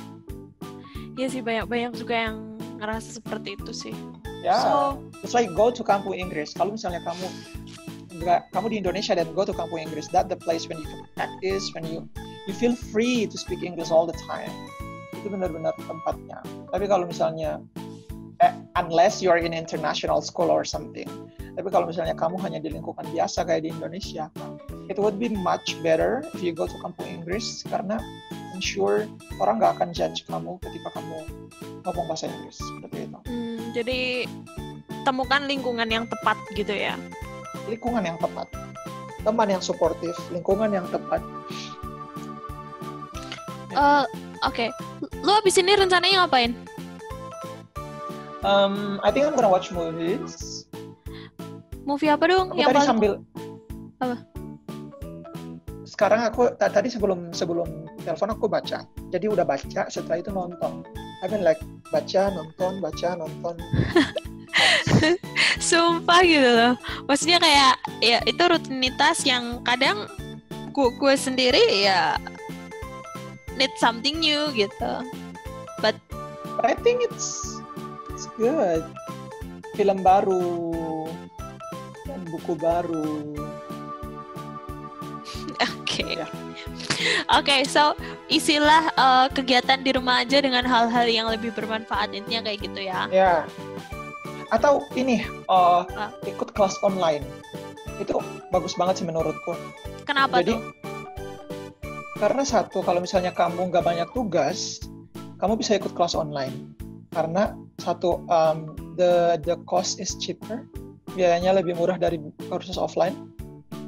Iya 1.19 1.27
sih 1.27 1.41
banyak-banyak 1.43 1.99
juga 1.99 2.15
yang 2.31 2.55
ngerasa 2.79 3.19
seperti 3.19 3.59
itu 3.59 3.71
sih. 3.75 3.95
ya. 4.39 4.55
So, 4.63 5.03
It's 5.19 5.35
like 5.35 5.51
go 5.51 5.67
to 5.67 5.83
kampung 5.83 6.15
Inggris. 6.15 6.55
Kalau 6.55 6.71
misalnya 6.79 7.03
kamu 7.03 7.27
nggak 8.23 8.51
kamu 8.55 8.65
di 8.71 8.77
Indonesia 8.79 9.13
dan 9.15 9.27
go 9.35 9.43
to 9.43 9.51
kampung 9.51 9.83
Inggris, 9.83 10.07
that 10.15 10.31
the 10.31 10.39
place 10.39 10.67
when 10.71 10.79
you 10.79 10.87
can 10.87 11.03
practice, 11.19 11.67
when 11.75 11.83
you 11.83 12.07
you 12.47 12.55
feel 12.55 12.71
free 12.71 13.27
to 13.27 13.35
speak 13.35 13.67
English 13.67 13.91
all 13.91 14.07
the 14.07 14.15
time. 14.31 14.51
Itu 15.19 15.27
benar-benar 15.27 15.75
tempatnya. 15.75 16.39
Tapi 16.71 16.87
kalau 16.87 17.03
misalnya 17.03 17.59
unless 18.75 19.21
you 19.21 19.29
are 19.29 19.37
in 19.39 19.51
international 19.51 20.23
school 20.23 20.47
or 20.51 20.63
something. 20.63 21.07
Tapi 21.59 21.67
kalau 21.67 21.91
misalnya 21.91 22.15
kamu 22.15 22.39
hanya 22.39 22.59
di 22.63 22.71
lingkungan 22.71 23.03
biasa 23.11 23.43
kayak 23.43 23.67
di 23.67 23.69
Indonesia, 23.75 24.31
it 24.87 24.95
would 24.95 25.19
be 25.19 25.27
much 25.27 25.75
better 25.83 26.23
if 26.31 26.39
you 26.39 26.55
go 26.55 26.63
to 26.63 26.77
kampung 26.79 27.07
Inggris 27.07 27.67
karena 27.67 27.99
I'm 28.55 28.63
sure 28.63 29.03
orang 29.43 29.59
nggak 29.59 29.79
akan 29.79 29.89
judge 29.91 30.23
kamu 30.23 30.55
ketika 30.63 30.95
kamu 30.95 31.17
ngomong 31.83 32.05
bahasa 32.07 32.31
Inggris 32.31 32.59
seperti 32.59 33.07
itu. 33.07 33.19
hmm, 33.27 33.59
jadi 33.75 33.99
temukan 35.03 35.47
lingkungan 35.47 35.87
yang 35.91 36.05
tepat 36.07 36.39
gitu 36.55 36.71
ya. 36.71 36.95
lingkungan 37.67 38.01
yang 38.01 38.17
tepat, 38.17 38.49
teman 39.21 39.47
yang 39.51 39.61
suportif, 39.61 40.15
lingkungan 40.33 40.73
yang 40.73 40.87
tepat. 40.89 41.21
Eh, 43.69 44.05
Oke, 44.47 44.71
lu 45.19 45.31
abis 45.35 45.59
ini 45.59 45.75
rencananya 45.75 46.23
ngapain? 46.23 46.55
Um, 48.41 49.03
I 49.03 49.11
think 49.11 49.27
I'm 49.27 49.35
gonna 49.35 49.51
watch 49.51 49.71
movies. 49.71 50.63
Movie 51.83 52.07
apa 52.07 52.23
dong? 52.29 52.53
Aku 52.53 52.59
yang 52.59 52.69
tadi 52.71 52.77
paling 52.79 52.89
sambil 52.89 53.13
Apa? 53.99 54.17
Sekarang 55.83 56.21
aku 56.23 56.53
ta- 56.55 56.71
tadi 56.71 56.87
sebelum 56.87 57.35
sebelum 57.35 57.67
telepon 58.07 58.31
aku 58.31 58.47
baca. 58.47 58.87
Jadi 59.11 59.25
udah 59.27 59.43
baca, 59.43 59.91
setelah 59.91 60.23
itu 60.23 60.31
nonton. 60.31 60.87
I 61.19 61.27
mean 61.27 61.43
like 61.43 61.59
baca 61.91 62.31
nonton 62.31 62.79
baca 62.79 63.19
nonton 63.19 63.59
Sumpah 65.59 66.21
gitu 66.23 66.47
loh. 66.47 66.73
Maksudnya 67.11 67.43
kayak 67.43 67.75
ya 67.99 68.23
itu 68.23 68.39
rutinitas 68.39 69.27
yang 69.27 69.59
kadang 69.67 70.07
gue, 70.71 70.89
gue 70.95 71.15
sendiri 71.19 71.59
ya 71.83 72.15
need 73.59 73.71
something 73.75 74.23
new 74.23 74.47
gitu. 74.55 75.03
But 75.83 75.99
I 76.63 76.75
think 76.79 77.03
it's 77.03 77.58
good. 78.39 78.83
Film 79.75 79.99
baru 79.99 80.71
dan 82.07 82.19
buku 82.31 82.55
baru. 82.55 83.35
oke. 85.67 86.03
Ya. 86.07 86.27
Oke, 87.35 87.63
so 87.67 87.95
isilah 88.27 88.91
uh, 88.95 89.27
kegiatan 89.31 89.79
di 89.83 89.91
rumah 89.91 90.23
aja 90.23 90.39
dengan 90.39 90.63
hal-hal 90.63 91.05
yang 91.07 91.27
lebih 91.27 91.51
bermanfaat 91.55 92.15
intinya 92.15 92.47
kayak 92.47 92.59
gitu 92.63 92.79
ya. 92.87 93.07
Ya. 93.11 93.43
Atau 94.49 94.87
ini 94.95 95.21
uh, 95.51 95.83
Ah. 95.93 96.09
ikut 96.25 96.55
kelas 96.55 96.79
online. 96.81 97.23
Itu 97.99 98.23
bagus 98.49 98.73
banget 98.79 99.03
sih 99.03 99.05
menurutku. 99.07 99.53
Kenapa 100.07 100.39
Jadi 100.41 100.55
tuh? 100.55 100.61
karena 102.19 102.43
satu 102.43 102.83
kalau 102.83 102.99
misalnya 102.99 103.31
kamu 103.31 103.69
nggak 103.71 103.85
banyak 103.85 104.09
tugas, 104.11 104.79
kamu 105.39 105.55
bisa 105.59 105.77
ikut 105.79 105.93
kelas 105.95 106.15
online. 106.17 106.78
Karena 107.09 107.57
satu 107.81 108.21
um, 108.29 108.77
the 108.99 109.41
the 109.41 109.57
cost 109.65 109.97
is 109.97 110.13
cheaper, 110.21 110.65
biayanya 111.17 111.57
lebih 111.57 111.73
murah 111.79 111.97
dari 111.97 112.21
kursus 112.49 112.77
offline, 112.77 113.33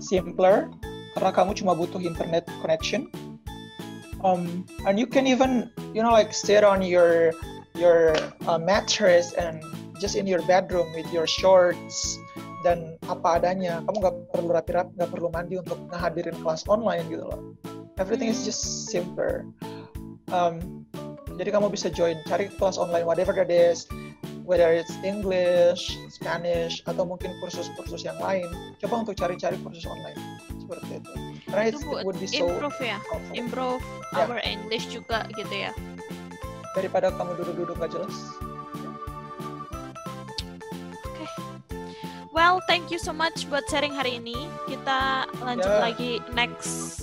simpler 0.01 0.67
karena 1.13 1.31
kamu 1.35 1.51
cuma 1.53 1.75
butuh 1.75 1.99
internet 2.01 2.47
connection. 2.63 3.11
Um, 4.21 4.65
and 4.85 5.01
you 5.01 5.09
can 5.09 5.25
even 5.25 5.69
you 5.93 6.01
know 6.01 6.13
like 6.13 6.33
sit 6.33 6.61
on 6.61 6.85
your 6.85 7.33
your 7.73 8.13
uh, 8.45 8.61
mattress 8.61 9.33
and 9.33 9.61
just 9.97 10.17
in 10.17 10.25
your 10.25 10.41
bedroom 10.45 10.89
with 10.93 11.09
your 11.13 11.25
shorts 11.25 12.17
dan 12.65 12.97
apa 13.09 13.41
adanya. 13.41 13.81
Kamu 13.85 13.97
nggak 14.01 14.15
perlu 14.33 14.49
rapi-rapi, 14.53 14.91
nggak 14.97 15.11
perlu 15.13 15.27
mandi 15.33 15.57
untuk 15.57 15.77
ngehadirin 15.93 16.37
kelas 16.41 16.65
online 16.69 17.05
gitu 17.09 17.25
loh. 17.25 17.41
Everything 18.01 18.29
is 18.33 18.41
Hmm. 18.41 18.47
just 18.49 18.63
simpler. 18.89 19.45
Um, 20.33 20.80
jadi 21.41 21.57
kamu 21.57 21.73
bisa 21.73 21.89
join, 21.89 22.21
cari 22.29 22.53
kelas 22.53 22.77
online 22.77 23.01
whatever 23.01 23.33
that 23.33 23.49
is, 23.49 23.89
whether 24.45 24.69
it's 24.69 24.93
English, 25.01 25.89
Spanish, 26.13 26.85
atau 26.85 27.01
mungkin 27.01 27.33
kursus-kursus 27.41 28.05
yang 28.05 28.13
lain. 28.21 28.45
Coba 28.77 29.01
untuk 29.01 29.17
cari-cari 29.17 29.57
kursus 29.65 29.89
online 29.89 30.21
seperti 30.61 31.01
itu. 31.01 31.11
Karena 31.49 31.63
Itu 31.73 31.81
it 31.97 32.05
would 32.05 32.21
be 32.21 32.29
so 32.29 32.45
improve 32.45 32.77
ya, 32.77 33.01
helpful. 33.01 33.33
improve 33.33 33.81
Ya. 34.13 34.29
our 34.29 34.37
English 34.45 34.85
juga 34.93 35.25
gitu 35.33 35.49
ya. 35.49 35.73
daripada 36.77 37.09
kamu 37.11 37.35
duduk-duduk 37.41 37.75
gak 37.81 37.89
jelas. 37.89 38.15
Well, 42.31 42.63
thank 42.63 42.93
you 42.93 43.01
so 43.01 43.11
much 43.11 43.43
buat 43.51 43.67
sharing 43.67 43.91
hari 43.91 44.21
ini. 44.21 44.47
Kita 44.69 45.25
lanjut 45.43 45.67
Ya. 45.67 45.89
lagi 45.89 46.11
next 46.31 47.00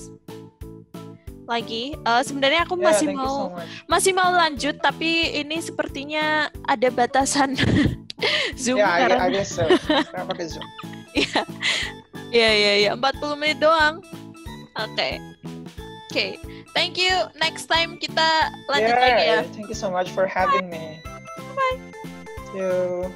lagi. 1.48 1.96
Eh, 1.96 2.22
Sebenarnya 2.22 2.62
aku 2.62 2.76
Ya, 2.76 2.84
masih 2.86 3.06
thank 3.08 3.18
mau 3.18 3.32
so 3.32 3.44
much. 3.56 3.68
masih 3.88 4.12
mau 4.12 4.30
lanjut, 4.30 4.76
tapi 4.78 5.10
ini 5.34 5.58
sepertinya 5.58 6.24
ada 6.62 6.88
batasan 6.88 7.56
Zoom 8.62 8.78
Ya, 8.78 8.86
I, 8.86 9.00
karena 9.08 9.24
I 9.24 9.30
guess 9.32 9.56
so. 9.56 9.64
Zoom. 10.38 10.66
Iya. 11.16 11.40
Iya, 12.28 12.50
iya, 12.52 12.72
iya. 12.78 12.90
40 12.92 13.40
menit 13.40 13.58
doang. 13.58 14.04
Oke. 14.76 15.16
Oke. 16.06 16.36
Thank 16.76 17.00
you. 17.00 17.10
Next 17.34 17.64
time 17.66 17.96
kita 17.96 18.52
lanjut 18.68 18.92
lagi 18.94 19.22
ya. 19.24 19.40
Yeah, 19.40 19.42
thank 19.50 19.66
you 19.66 19.74
so 19.74 19.88
much 19.88 20.12
for 20.12 20.28
having 20.28 20.68
me. 20.68 21.00
Bye. 21.56 21.80
See 22.52 22.60
you. 22.60 23.08